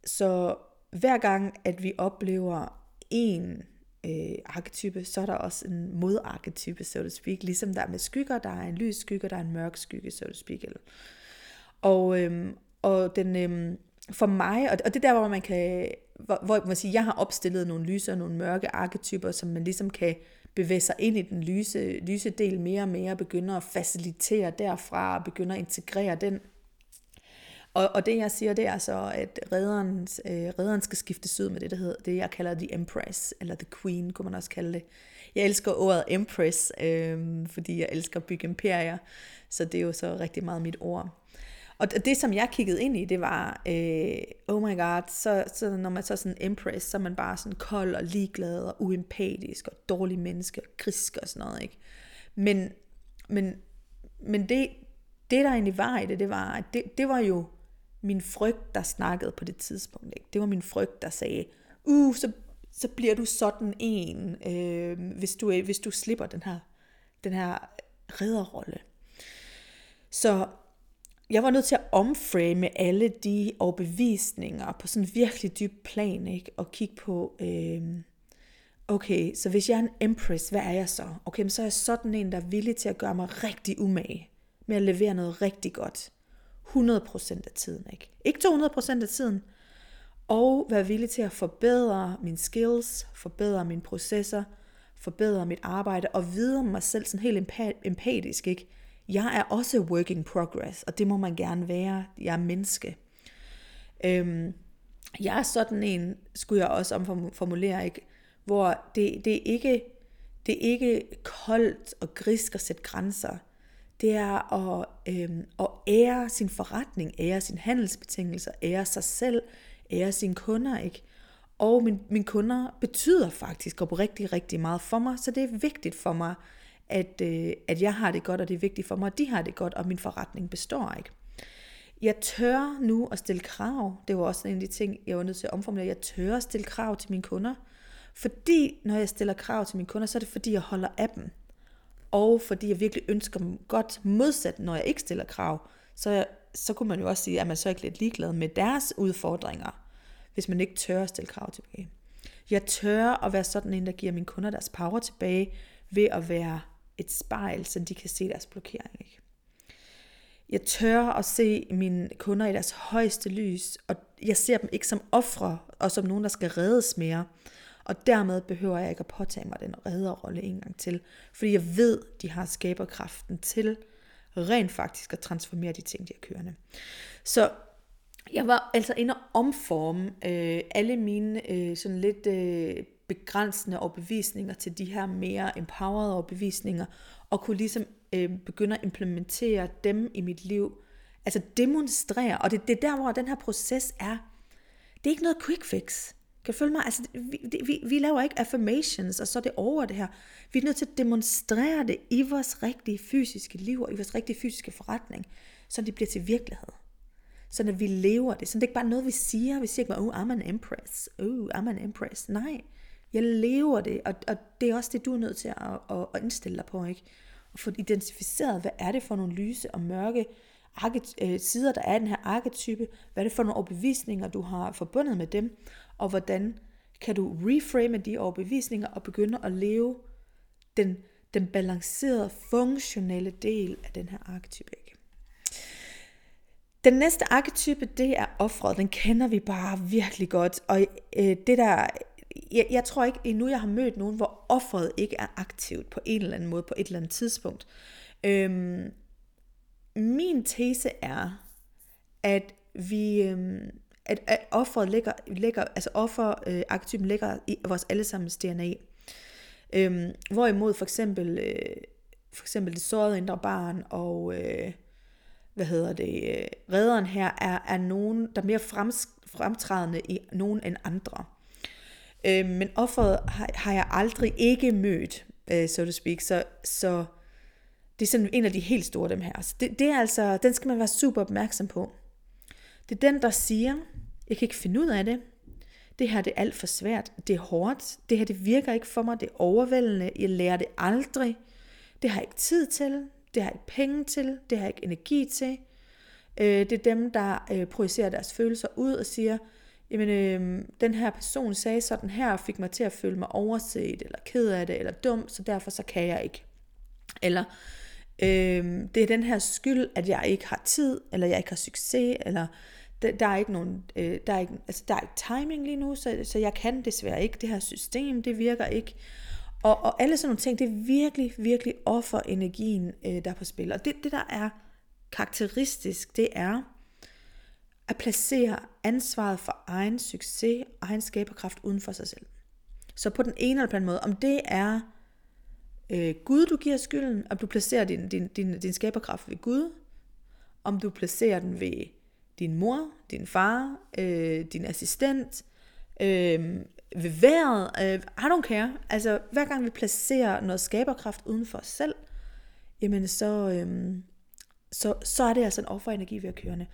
Så 0.05 0.55
hver 0.91 1.17
gang, 1.17 1.53
at 1.65 1.83
vi 1.83 1.93
oplever 1.97 2.81
en 3.09 3.63
øh, 4.05 4.35
arketype, 4.45 5.05
så 5.05 5.21
er 5.21 5.25
der 5.25 5.33
også 5.33 5.67
en 5.67 5.99
modarketype, 5.99 6.83
så 6.83 7.03
to 7.03 7.09
speak. 7.09 7.43
Ligesom 7.43 7.73
der 7.73 7.81
er 7.81 7.87
med 7.87 7.99
skygger, 7.99 8.39
der 8.39 8.49
er 8.49 8.67
en 8.67 8.75
lys 8.75 8.95
skygge, 8.95 9.29
der 9.29 9.35
er 9.35 9.41
en 9.41 9.53
mørk 9.53 9.77
skygge, 9.77 10.11
så 10.11 10.25
to 10.25 10.33
speak. 10.33 10.59
Og, 11.81 12.21
øh, 12.21 12.53
og 12.81 13.15
den, 13.15 13.35
øh, 13.35 13.77
for 14.11 14.25
mig, 14.25 14.71
og 14.85 14.93
det 14.93 15.03
der, 15.03 15.13
hvor 15.13 15.27
man 15.27 15.41
kan 15.41 15.91
hvor, 16.19 16.39
hvor 16.45 16.63
man 16.65 16.75
siger, 16.75 16.91
jeg 16.91 17.05
har 17.05 17.11
opstillet 17.11 17.67
nogle 17.67 17.85
lyse 17.85 18.11
og 18.11 18.17
nogle 18.17 18.35
mørke 18.35 18.75
arketyper, 18.75 19.31
som 19.31 19.49
man 19.49 19.63
ligesom 19.63 19.89
kan 19.89 20.15
bevæge 20.55 20.81
sig 20.81 20.95
ind 20.99 21.17
i 21.17 21.21
den 21.21 21.43
lyse, 21.43 21.99
lyse 21.99 22.29
del 22.29 22.59
mere 22.59 22.81
og 22.81 22.89
mere, 22.89 23.15
begynder 23.15 23.57
at 23.57 23.63
facilitere 23.63 24.51
derfra, 24.59 25.17
og 25.17 25.23
begynder 25.23 25.55
at 25.55 25.59
integrere 25.59 26.15
den. 26.15 26.39
Og, 27.79 27.89
og 27.95 28.05
det 28.05 28.17
jeg 28.17 28.31
siger, 28.31 28.53
det 28.53 28.67
er 28.67 28.77
så, 28.77 29.11
at 29.13 29.39
redderen, 29.51 30.07
øh, 30.25 30.53
redderen 30.59 30.81
skal 30.81 30.97
skiftes 30.97 31.39
ud 31.39 31.49
med 31.49 31.59
det, 31.59 31.71
der 31.71 31.77
hedder, 31.77 31.95
det 32.05 32.15
jeg 32.15 32.29
kalder 32.29 32.53
The 32.53 32.73
Empress, 32.73 33.33
eller 33.41 33.55
The 33.55 33.67
Queen, 33.81 34.13
kunne 34.13 34.23
man 34.23 34.35
også 34.35 34.49
kalde 34.49 34.73
det. 34.73 34.85
Jeg 35.35 35.45
elsker 35.45 35.71
ordet 35.71 36.03
Empress, 36.07 36.71
øh, 36.81 37.47
fordi 37.47 37.79
jeg 37.79 37.89
elsker 37.91 38.19
at 38.19 38.23
bygge 38.23 38.47
imperier, 38.47 38.97
så 39.49 39.65
det 39.65 39.77
er 39.77 39.81
jo 39.81 39.93
så 39.93 40.17
rigtig 40.19 40.43
meget 40.43 40.61
mit 40.61 40.77
ord. 40.79 41.09
Og 41.77 42.05
det, 42.05 42.17
som 42.17 42.33
jeg 42.33 42.49
kiggede 42.51 42.81
ind 42.81 42.97
i, 42.97 43.05
det 43.05 43.21
var, 43.21 43.61
øh, 43.67 44.17
oh 44.47 44.63
my 44.63 44.77
god, 44.77 45.01
så, 45.07 45.43
så 45.53 45.69
når 45.69 45.89
man 45.89 46.03
så 46.03 46.13
er 46.13 46.17
sådan 46.17 46.37
empress, 46.41 46.85
så 46.85 46.97
er 46.97 47.01
man 47.01 47.15
bare 47.15 47.37
sådan 47.37 47.55
kold 47.55 47.95
og 47.95 48.03
ligeglad 48.03 48.59
og 48.59 48.75
uempatisk 48.79 49.67
og 49.67 49.73
dårlig 49.89 50.19
menneske 50.19 50.61
og 50.61 50.67
grisk 50.77 51.17
og 51.21 51.27
sådan 51.27 51.47
noget, 51.47 51.61
ikke? 51.61 51.77
Men, 52.35 52.71
men, 53.29 53.55
men 54.19 54.49
det, 54.49 54.69
det, 55.31 55.45
der 55.45 55.51
egentlig 55.51 55.77
var 55.77 55.99
i 55.99 56.05
det, 56.05 56.19
det 56.19 56.29
var, 56.29 56.51
at 56.51 56.63
det, 56.73 56.83
det 56.97 57.07
var 57.07 57.19
jo 57.19 57.45
min 58.01 58.21
frygt, 58.21 58.75
der 58.75 58.83
snakkede 58.83 59.31
på 59.31 59.45
det 59.45 59.57
tidspunkt. 59.57 60.13
Ikke? 60.17 60.27
Det 60.33 60.41
var 60.41 60.47
min 60.47 60.61
frygt, 60.61 61.01
der 61.01 61.09
sagde, 61.09 61.45
uh, 61.83 62.15
så, 62.15 62.31
så 62.71 62.87
bliver 62.87 63.15
du 63.15 63.25
sådan 63.25 63.73
en, 63.79 64.35
øh, 64.47 65.17
hvis, 65.17 65.35
du, 65.35 65.51
øh, 65.51 65.65
hvis 65.65 65.79
du 65.79 65.91
slipper 65.91 66.25
den 66.25 66.43
her, 66.43 66.59
den 67.23 67.33
her 67.33 67.57
redderrolle. 68.09 68.77
Så 70.09 70.47
jeg 71.29 71.43
var 71.43 71.49
nødt 71.49 71.65
til 71.65 71.75
at 71.75 71.83
omframe 71.91 72.81
alle 72.81 73.09
de 73.23 73.51
overbevisninger 73.59 74.71
på 74.71 74.87
sådan 74.87 75.07
en 75.07 75.15
virkelig 75.15 75.59
dyb 75.59 75.83
plan, 75.83 76.27
ikke? 76.27 76.51
og 76.57 76.71
kigge 76.71 76.95
på, 76.95 77.35
øh, 77.39 77.81
okay, 78.87 79.33
så 79.35 79.49
hvis 79.49 79.69
jeg 79.69 79.75
er 79.75 79.79
en 79.79 79.89
empress, 79.99 80.49
hvad 80.49 80.61
er 80.61 80.71
jeg 80.71 80.89
så? 80.89 81.07
Okay, 81.25 81.43
men 81.43 81.49
så 81.49 81.61
er 81.61 81.65
jeg 81.65 81.73
sådan 81.73 82.15
en, 82.15 82.31
der 82.31 82.37
er 82.37 82.45
villig 82.45 82.75
til 82.75 82.89
at 82.89 82.97
gøre 82.97 83.15
mig 83.15 83.43
rigtig 83.43 83.79
umage 83.79 84.29
med 84.65 84.75
at 84.75 84.81
levere 84.81 85.13
noget 85.13 85.41
rigtig 85.41 85.73
godt. 85.73 86.11
100% 86.75 87.41
af 87.45 87.51
tiden, 87.55 87.85
ikke? 87.91 88.09
Ikke 88.25 88.39
200% 88.45 89.01
af 89.01 89.07
tiden. 89.07 89.43
Og 90.27 90.67
være 90.69 90.87
villig 90.87 91.09
til 91.09 91.21
at 91.21 91.31
forbedre 91.31 92.17
mine 92.23 92.37
skills, 92.37 93.07
forbedre 93.13 93.65
mine 93.65 93.81
processer, 93.81 94.43
forbedre 95.01 95.45
mit 95.45 95.59
arbejde 95.63 96.07
og 96.13 96.33
vide 96.33 96.59
om 96.59 96.65
mig 96.65 96.83
selv 96.83 97.05
sådan 97.05 97.19
helt 97.19 97.51
empatisk, 97.83 98.47
ikke? 98.47 98.67
jeg 99.09 99.31
er 99.35 99.43
også 99.43 99.79
work 99.79 100.11
in 100.11 100.23
progress, 100.23 100.83
og 100.83 100.97
det 100.97 101.07
må 101.07 101.17
man 101.17 101.35
gerne 101.35 101.67
være. 101.67 102.05
Jeg 102.17 102.33
er 102.33 102.37
menneske. 102.37 102.97
Øhm, 104.03 104.53
jeg 105.19 105.39
er 105.39 105.43
sådan 105.43 105.83
en, 105.83 106.15
skulle 106.35 106.61
jeg 106.61 106.69
også 106.69 106.95
omformulere, 106.95 107.85
ikke? 107.85 108.01
hvor 108.45 108.91
det, 108.95 109.25
det, 109.25 109.35
er 109.35 109.41
ikke, 109.45 109.83
det 110.45 110.55
er 110.55 110.71
ikke 110.71 111.03
koldt 111.23 111.95
og 112.01 112.13
grisk 112.13 112.55
at 112.55 112.61
sætte 112.61 112.81
grænser. 112.81 113.37
Det 114.01 114.15
er 114.15 114.53
at, 114.53 114.85
øh, 115.07 115.29
at 115.59 115.67
ære 115.87 116.29
sin 116.29 116.49
forretning, 116.49 117.11
ære 117.19 117.41
sin 117.41 117.57
handelsbetingelser, 117.57 118.51
ære 118.63 118.85
sig 118.85 119.03
selv, 119.03 119.41
ære 119.91 120.11
sine 120.11 120.35
kunder, 120.35 120.77
ikke? 120.77 121.03
Og 121.57 121.83
min, 121.83 121.99
mine 122.09 122.25
kunder 122.25 122.77
betyder 122.81 123.29
faktisk 123.29 123.81
og 123.81 123.99
rigtig, 123.99 124.33
rigtig 124.33 124.59
meget 124.59 124.81
for 124.81 124.99
mig, 124.99 125.19
så 125.19 125.31
det 125.31 125.43
er 125.43 125.57
vigtigt 125.57 125.95
for 125.95 126.13
mig, 126.13 126.35
at, 126.89 127.21
øh, 127.21 127.53
at 127.67 127.81
jeg 127.81 127.93
har 127.93 128.11
det 128.11 128.23
godt, 128.23 128.41
og 128.41 128.47
det 128.47 128.53
er 128.53 128.59
vigtigt 128.59 128.87
for 128.87 128.95
mig, 128.95 129.07
at 129.07 129.17
de 129.17 129.29
har 129.29 129.41
det 129.41 129.55
godt, 129.55 129.73
og 129.73 129.87
min 129.87 129.99
forretning 129.99 130.49
består 130.49 130.93
ikke. 130.97 131.09
Jeg 132.01 132.15
tør 132.21 132.79
nu 132.81 133.07
at 133.11 133.19
stille 133.19 133.39
krav. 133.39 133.95
Det 134.07 134.17
var 134.17 134.23
også 134.23 134.47
en 134.47 134.53
af 134.53 134.59
de 134.59 134.67
ting, 134.67 134.97
jeg 135.07 135.17
var 135.17 135.23
nødt 135.23 135.37
til 135.37 135.47
at 135.47 135.53
omformulere. 135.53 135.87
Jeg 135.87 135.97
tør 135.97 136.35
at 136.35 136.43
stille 136.43 136.63
krav 136.63 136.95
til 136.97 137.11
mine 137.11 137.23
kunder. 137.23 137.55
Fordi 138.13 138.79
når 138.83 138.95
jeg 138.95 139.09
stiller 139.09 139.33
krav 139.33 139.65
til 139.65 139.77
mine 139.77 139.87
kunder, 139.87 140.05
så 140.05 140.17
er 140.17 140.19
det 140.19 140.29
fordi, 140.29 140.51
jeg 140.51 140.61
holder 140.61 140.87
af 140.97 141.09
dem. 141.09 141.29
Og 142.11 142.41
fordi 142.41 142.69
jeg 142.69 142.79
virkelig 142.79 143.03
ønsker 143.07 143.39
dem 143.39 143.57
godt 143.67 143.99
modsat, 144.03 144.59
når 144.59 144.75
jeg 144.75 144.85
ikke 144.85 145.01
stiller 145.01 145.23
krav. 145.23 145.69
Så, 145.95 146.25
så 146.55 146.73
kunne 146.73 146.89
man 146.89 146.99
jo 146.99 147.09
også 147.09 147.23
sige, 147.23 147.41
at 147.41 147.47
man 147.47 147.57
så 147.57 147.69
ikke 147.69 147.81
lidt 147.81 147.99
ligeglad 147.99 148.33
med 148.33 148.49
deres 148.49 148.93
udfordringer, 148.97 149.81
hvis 150.33 150.49
man 150.49 150.61
ikke 150.61 150.75
tør 150.75 151.03
at 151.03 151.09
stille 151.09 151.27
krav 151.27 151.51
tilbage. 151.51 151.89
Jeg 152.49 152.65
tør 152.65 153.23
at 153.23 153.33
være 153.33 153.43
sådan 153.43 153.73
en, 153.73 153.85
der 153.85 153.91
giver 153.91 154.11
mine 154.11 154.25
kunder 154.25 154.49
deres 154.49 154.69
power 154.69 154.99
tilbage, 154.99 155.53
ved 155.89 156.07
at 156.11 156.29
være 156.29 156.61
et 156.97 157.11
spejl, 157.11 157.65
så 157.65 157.79
de 157.79 157.95
kan 157.95 158.09
se 158.09 158.27
deres 158.27 158.45
blokering. 158.45 158.95
Ikke? 158.99 159.19
Jeg 160.49 160.61
tør 160.61 161.03
at 161.03 161.25
se 161.25 161.67
mine 161.71 162.09
kunder 162.17 162.47
i 162.47 162.53
deres 162.53 162.71
højeste 162.71 163.29
lys, 163.29 163.77
og 163.87 163.95
jeg 164.25 164.37
ser 164.37 164.57
dem 164.57 164.69
ikke 164.71 164.87
som 164.87 165.01
ofre, 165.11 165.57
og 165.79 165.91
som 165.91 166.05
nogen, 166.05 166.23
der 166.23 166.29
skal 166.29 166.49
reddes 166.49 166.97
mere. 166.97 167.25
Og 167.89 168.07
dermed 168.07 168.41
behøver 168.41 168.77
jeg 168.77 168.89
ikke 168.89 168.99
at 168.99 169.07
påtage 169.07 169.47
mig 169.47 169.57
den 169.59 169.75
redderrolle 169.85 170.41
en 170.41 170.61
gang 170.61 170.77
til, 170.77 171.01
fordi 171.33 171.51
jeg 171.51 171.77
ved, 171.77 172.01
de 172.21 172.29
har 172.29 172.45
skaberkraften 172.45 173.37
til 173.37 173.77
rent 174.37 174.71
faktisk 174.71 175.13
at 175.13 175.19
transformere 175.19 175.71
de 175.71 175.81
ting, 175.81 176.07
de 176.07 176.13
har 176.13 176.33
kørende. 176.33 176.55
Så 177.23 177.51
jeg 178.33 178.47
var 178.47 178.69
altså 178.73 178.93
inde 178.97 179.13
og 179.13 179.19
omforme 179.33 180.05
øh, 180.25 180.61
alle 180.75 180.97
mine 180.97 181.51
øh, 181.51 181.77
sådan 181.77 182.01
lidt 182.01 182.27
øh, 182.27 182.83
begrænsende 183.07 183.79
overbevisninger 183.79 184.53
til 184.53 184.77
de 184.77 184.85
her 184.85 185.05
mere 185.05 185.57
empowered 185.57 186.11
overbevisninger, 186.11 186.85
og 187.29 187.41
kunne 187.41 187.57
ligesom 187.57 187.85
øh, 188.13 188.29
begynde 188.45 188.75
at 188.75 188.83
implementere 188.83 189.67
dem 189.83 190.11
i 190.13 190.21
mit 190.21 190.45
liv. 190.45 190.83
Altså 191.25 191.41
demonstrere, 191.57 192.37
og 192.37 192.51
det, 192.51 192.67
det 192.67 192.75
er 192.75 192.89
der, 192.89 192.95
hvor 192.95 193.11
den 193.11 193.27
her 193.27 193.35
proces 193.35 193.93
er. 193.99 194.17
Det 194.95 195.05
er 195.05 195.09
ikke 195.09 195.23
noget 195.23 195.37
quick 195.45 195.65
fix. 195.65 196.13
Kan 196.49 196.53
du 196.53 196.57
følge 196.57 196.71
mig? 196.71 196.85
Altså, 196.85 197.03
vi, 197.13 197.61
vi, 197.65 197.83
vi 197.85 197.99
laver 197.99 198.21
ikke 198.21 198.39
affirmations, 198.39 199.19
og 199.19 199.27
så 199.27 199.39
er 199.39 199.43
det 199.43 199.51
over 199.57 199.85
det 199.85 199.95
her. 199.95 200.07
Vi 200.53 200.59
er 200.59 200.63
nødt 200.63 200.75
til 200.75 200.85
at 200.85 200.97
demonstrere 200.97 201.87
det 201.87 201.97
i 202.09 202.21
vores 202.21 202.63
rigtige 202.63 202.97
fysiske 202.97 203.57
liv, 203.57 203.81
og 203.81 203.93
i 203.93 203.95
vores 203.95 204.15
rigtige 204.15 204.39
fysiske 204.39 204.71
forretning, 204.71 205.25
så 205.67 205.81
det 205.81 205.95
bliver 205.95 206.07
til 206.07 206.27
virkelighed. 206.27 206.67
Så 207.49 207.63
når 207.63 207.71
vi 207.71 207.87
lever 207.87 208.33
det. 208.33 208.47
Så 208.47 208.57
det 208.57 208.63
er 208.63 208.67
ikke 208.67 208.73
bare 208.73 208.89
noget, 208.89 209.05
vi 209.05 209.11
siger. 209.11 209.59
Vi 209.59 209.67
siger 209.67 209.83
ikke 209.83 209.93
bare, 209.93 209.99
oh, 209.99 210.21
I'm 210.21 210.31
an 210.31 210.41
empress. 210.45 211.09
Oh, 211.19 211.47
I'm 211.55 211.69
an 211.69 211.79
empress. 211.83 212.29
Nej, 212.29 212.61
jeg 213.13 213.23
lever 213.23 213.81
det, 213.81 214.01
og, 214.05 214.13
og 214.27 214.37
det 214.61 214.69
er 214.69 214.75
også 214.75 214.89
det, 214.93 215.05
du 215.05 215.13
er 215.13 215.17
nødt 215.17 215.37
til 215.37 215.47
at, 215.47 215.79
at, 215.89 216.05
at 216.13 216.21
indstille 216.21 216.57
dig 216.57 216.65
på, 216.65 216.85
ikke? 216.85 217.03
Og 217.53 217.59
få 217.59 217.71
identificeret, 217.77 218.61
hvad 218.61 218.71
er 218.79 218.91
det 218.91 219.03
for 219.03 219.15
nogle 219.15 219.33
lyse 219.33 219.71
og 219.71 219.81
mørke 219.81 220.19
øh, 220.19 220.25
Øh, 221.21 221.39
sider, 221.39 221.71
der 221.71 221.81
er 221.81 221.95
i 221.95 221.99
den 221.99 222.07
her 222.07 222.17
arketype, 222.23 222.87
hvad 223.13 223.23
er 223.23 223.27
det 223.27 223.35
for 223.35 223.43
nogle 223.43 223.55
overbevisninger, 223.55 224.27
du 224.27 224.41
har 224.41 224.71
forbundet 224.71 225.17
med 225.17 225.27
dem, 225.27 225.57
og 225.97 226.09
hvordan 226.09 226.59
kan 227.01 227.15
du 227.15 227.37
reframe 227.41 227.97
de 227.97 228.17
overbevisninger 228.17 228.87
og 228.87 229.03
begynde 229.03 229.39
at 229.43 229.51
leve 229.51 229.95
den, 230.77 230.97
den 231.33 231.47
balancerede, 231.47 232.29
funktionelle 232.49 233.31
del 233.31 233.77
af 233.83 233.91
den 233.95 234.09
her 234.09 234.17
arketype. 234.25 234.71
Ikke? 234.77 234.97
Den 236.83 236.93
næste 236.93 237.33
arketype, 237.33 237.85
det 237.85 238.19
er 238.19 238.25
offret. 238.39 238.77
Den 238.77 238.87
kender 238.87 239.27
vi 239.27 239.39
bare 239.39 239.79
virkelig 239.79 240.29
godt. 240.29 240.59
Og 240.67 240.85
øh, 241.17 241.37
det 241.47 241.57
der 241.57 241.87
jeg, 242.51 242.67
jeg 242.69 242.83
tror 242.83 243.03
ikke 243.03 243.19
endnu, 243.23 243.47
jeg 243.47 243.59
har 243.59 243.67
mødt 243.67 243.97
nogen, 243.97 244.15
hvor 244.15 244.45
offeret 244.49 244.91
ikke 244.97 245.15
er 245.19 245.27
aktivt 245.35 245.89
på 245.89 245.99
en 246.05 246.21
eller 246.21 246.35
anden 246.35 246.49
måde, 246.49 246.63
på 246.63 246.73
et 246.77 246.87
eller 246.87 246.99
andet 246.99 247.11
tidspunkt. 247.11 247.67
Øhm, 248.23 248.91
min 249.99 250.43
tese 250.43 250.89
er, 251.01 251.45
at 252.23 252.55
vi, 252.73 253.21
øhm, 253.21 253.69
at, 254.05 254.19
at 254.27 254.39
offeret 254.51 254.89
ligger, 254.89 255.11
ligger 255.27 255.63
altså 255.63 255.89
offerarketypen 255.93 257.05
øh, 257.05 257.09
ligger 257.09 257.37
i 257.47 257.57
vores 257.67 257.85
allesammens 257.89 258.37
DNA. 258.37 258.73
Øhm, 259.73 260.11
hvorimod 260.31 260.73
for 260.73 260.85
eksempel, 260.85 261.39
øh, 261.39 261.75
for 262.33 262.43
eksempel 262.43 262.73
det 262.73 262.81
sårede 262.81 263.17
indre 263.17 263.37
barn 263.37 263.83
og 263.89 264.33
øh, 264.35 264.71
hvad 265.53 265.65
hedder 265.65 265.93
det, 265.93 266.23
øh, 266.29 266.47
redderen 266.73 267.05
her 267.05 267.31
er, 267.41 267.59
er 267.67 267.77
nogen, 267.77 268.27
der 268.35 268.41
er 268.41 268.45
mere 268.45 268.59
fremtrædende 269.25 269.99
i 269.99 270.19
nogen 270.31 270.63
end 270.63 270.75
andre. 270.83 271.25
Øh, 272.25 272.45
men 272.45 272.69
offeret 272.75 273.19
har, 273.27 273.49
har 273.55 273.73
jeg 273.73 273.87
aldrig 273.91 274.33
ikke 274.37 274.71
mødt, 274.71 275.25
øh, 275.51 275.69
so 275.69 275.85
to 275.85 275.91
speak, 275.91 276.19
så, 276.19 276.43
så 276.63 277.05
det 277.99 278.05
er 278.05 278.09
sådan 278.09 278.29
en 278.33 278.45
af 278.45 278.51
de 278.51 278.59
helt 278.59 278.85
store 278.85 279.09
dem 279.09 279.21
her. 279.21 279.41
Så 279.41 279.55
det, 279.59 279.79
det 279.79 279.87
er 279.87 279.99
altså, 279.99 280.37
den 280.37 280.53
skal 280.53 280.67
man 280.67 280.77
være 280.77 280.87
super 280.87 281.21
opmærksom 281.21 281.67
på. 281.67 281.91
Det 282.89 282.95
er 282.95 283.11
den, 283.11 283.21
der 283.21 283.29
siger, 283.29 283.75
jeg 284.29 284.37
kan 284.37 284.45
ikke 284.45 284.55
finde 284.55 284.79
ud 284.79 284.87
af 284.87 285.05
det, 285.05 285.21
det 285.99 286.09
her 286.09 286.21
det 286.21 286.33
er 286.35 286.41
alt 286.41 286.55
for 286.55 286.67
svært, 286.67 287.11
det 287.27 287.35
er 287.35 287.39
hårdt, 287.39 287.97
det 288.09 288.17
her 288.17 288.25
det 288.25 288.45
virker 288.45 288.73
ikke 288.73 288.87
for 288.87 289.01
mig, 289.01 289.19
det 289.19 289.29
er 289.29 289.33
overvældende, 289.41 290.11
jeg 290.19 290.29
lærer 290.29 290.57
det 290.57 290.67
aldrig, 290.77 291.37
det 292.01 292.09
har 292.09 292.19
jeg 292.19 292.27
ikke 292.27 292.35
tid 292.35 292.67
til, 292.67 293.05
det 293.33 293.43
har 293.43 293.49
jeg 293.49 293.55
ikke 293.55 293.65
penge 293.67 294.03
til, 294.03 294.37
det 294.49 294.57
har 294.57 294.65
jeg 294.65 294.75
ikke 294.75 294.85
energi 294.85 295.25
til. 295.25 295.57
Øh, 296.37 296.45
det 296.45 296.71
er 296.71 296.77
dem, 296.77 297.11
der 297.11 297.45
øh, 297.51 297.65
projicerer 297.65 298.09
deres 298.09 298.33
følelser 298.33 298.67
ud 298.75 298.93
og 298.93 299.05
siger, 299.05 299.37
jamen 299.91 300.09
øh, 300.09 300.65
den 300.81 300.93
her 300.93 301.09
person 301.09 301.53
sagde 301.53 301.81
sådan 301.81 302.09
her, 302.09 302.31
og 302.31 302.39
fik 302.39 302.59
mig 302.59 302.71
til 302.71 302.83
at 302.83 302.91
føle 302.91 303.19
mig 303.19 303.31
overset, 303.31 304.01
eller 304.01 304.19
ked 304.25 304.47
af 304.47 304.67
det, 304.67 304.79
eller 304.79 304.91
dum, 304.91 305.27
så 305.27 305.43
derfor 305.43 305.71
så 305.71 305.83
kan 305.83 306.07
jeg 306.07 306.23
ikke. 306.23 306.43
Eller 307.21 307.43
øh, 308.21 308.87
det 308.95 309.03
er 309.03 309.07
den 309.07 309.23
her 309.23 309.39
skyld, 309.39 309.89
at 309.95 310.09
jeg 310.09 310.23
ikke 310.27 310.47
har 310.47 310.61
tid, 310.65 311.01
eller 311.13 311.27
jeg 311.27 311.37
ikke 311.37 311.49
har 311.49 311.55
succes, 311.55 312.17
eller 312.25 312.47
der, 313.01 313.11
der 313.11 313.27
er 313.27 313.37
ikke 313.37 313.51
nogen, 313.51 313.83
øh, 313.95 314.19
der 314.27 314.33
er 314.33 314.39
ikke, 314.39 314.53
altså 314.67 314.83
der 314.87 314.95
er 314.95 314.99
ikke 314.99 315.13
timing 315.15 315.63
lige 315.63 315.75
nu, 315.75 315.95
så, 315.95 316.19
så 316.23 316.39
jeg 316.39 316.53
kan 316.53 316.81
desværre 316.81 317.23
ikke, 317.23 317.37
det 317.41 317.49
her 317.49 317.59
system, 317.59 318.23
det 318.23 318.37
virker 318.37 318.65
ikke. 318.65 318.95
Og, 319.63 319.83
og 319.83 320.01
alle 320.01 320.17
sådan 320.17 320.27
nogle 320.27 320.39
ting, 320.39 320.59
det 320.59 320.67
er 320.67 320.85
virkelig, 320.85 321.33
virkelig 321.37 321.73
offer 321.85 322.19
energien, 322.19 322.91
øh, 323.05 323.25
der 323.25 323.29
er 323.31 323.33
på 323.33 323.45
spil. 323.45 323.71
Og 323.71 323.85
det, 323.85 323.95
det 324.03 324.11
der 324.11 324.25
er 324.29 324.49
karakteristisk, 325.11 326.17
det 326.17 326.27
er, 326.31 326.61
at 327.87 327.97
placere 327.97 328.59
ansvaret 328.83 329.39
for 329.39 329.63
egen 329.67 329.99
succes 329.99 330.63
og 330.81 330.87
egen 330.87 331.01
skaberkraft 331.01 331.57
uden 331.63 331.81
for 331.81 331.91
sig 331.91 332.07
selv. 332.07 332.25
Så 332.95 333.09
på 333.09 333.23
den 333.23 333.33
ene 333.37 333.59
eller 333.59 333.71
på 333.71 333.75
den 333.75 333.85
måde, 333.85 333.99
om 333.99 334.15
det 334.15 334.41
er 334.45 334.79
øh, 335.89 336.15
Gud, 336.25 336.45
du 336.45 336.57
giver 336.57 336.77
skylden, 336.77 337.23
om 337.29 337.37
du 337.37 337.47
placerer 337.47 337.83
din, 337.83 338.09
din, 338.09 338.27
din, 338.27 338.59
din 338.59 338.73
skaberkraft 338.73 339.29
ved 339.29 339.37
Gud, 339.37 339.71
om 340.63 340.79
du 340.79 340.89
placerer 340.89 341.39
den 341.39 341.59
ved 341.59 341.85
din 342.39 342.55
mor, 342.55 342.87
din 343.11 343.27
far, 343.27 343.77
øh, 343.97 344.45
din 344.45 344.65
assistent, 344.65 345.45
øh, 346.01 346.55
ved 346.95 347.09
vejret, 347.21 347.71
øh, 347.81 347.99
I 348.17 348.25
don't 348.31 348.41
care. 348.41 348.73
Altså, 348.89 349.19
hver 349.31 349.45
gang 349.45 349.65
vi 349.65 349.69
placerer 349.69 350.41
noget 350.41 350.59
skaberkraft 350.59 351.21
uden 351.25 351.45
for 351.45 351.57
os 351.57 351.67
selv, 351.67 351.95
jamen 352.81 353.07
så, 353.07 353.49
øh, 353.49 353.95
så, 354.71 354.93
så 355.03 355.23
er 355.23 355.33
det 355.33 355.43
altså 355.43 355.61
en 355.61 355.67
offerenergi 355.67 356.17
vi 356.17 356.27
har 356.27 356.31
kørende. 356.33 356.67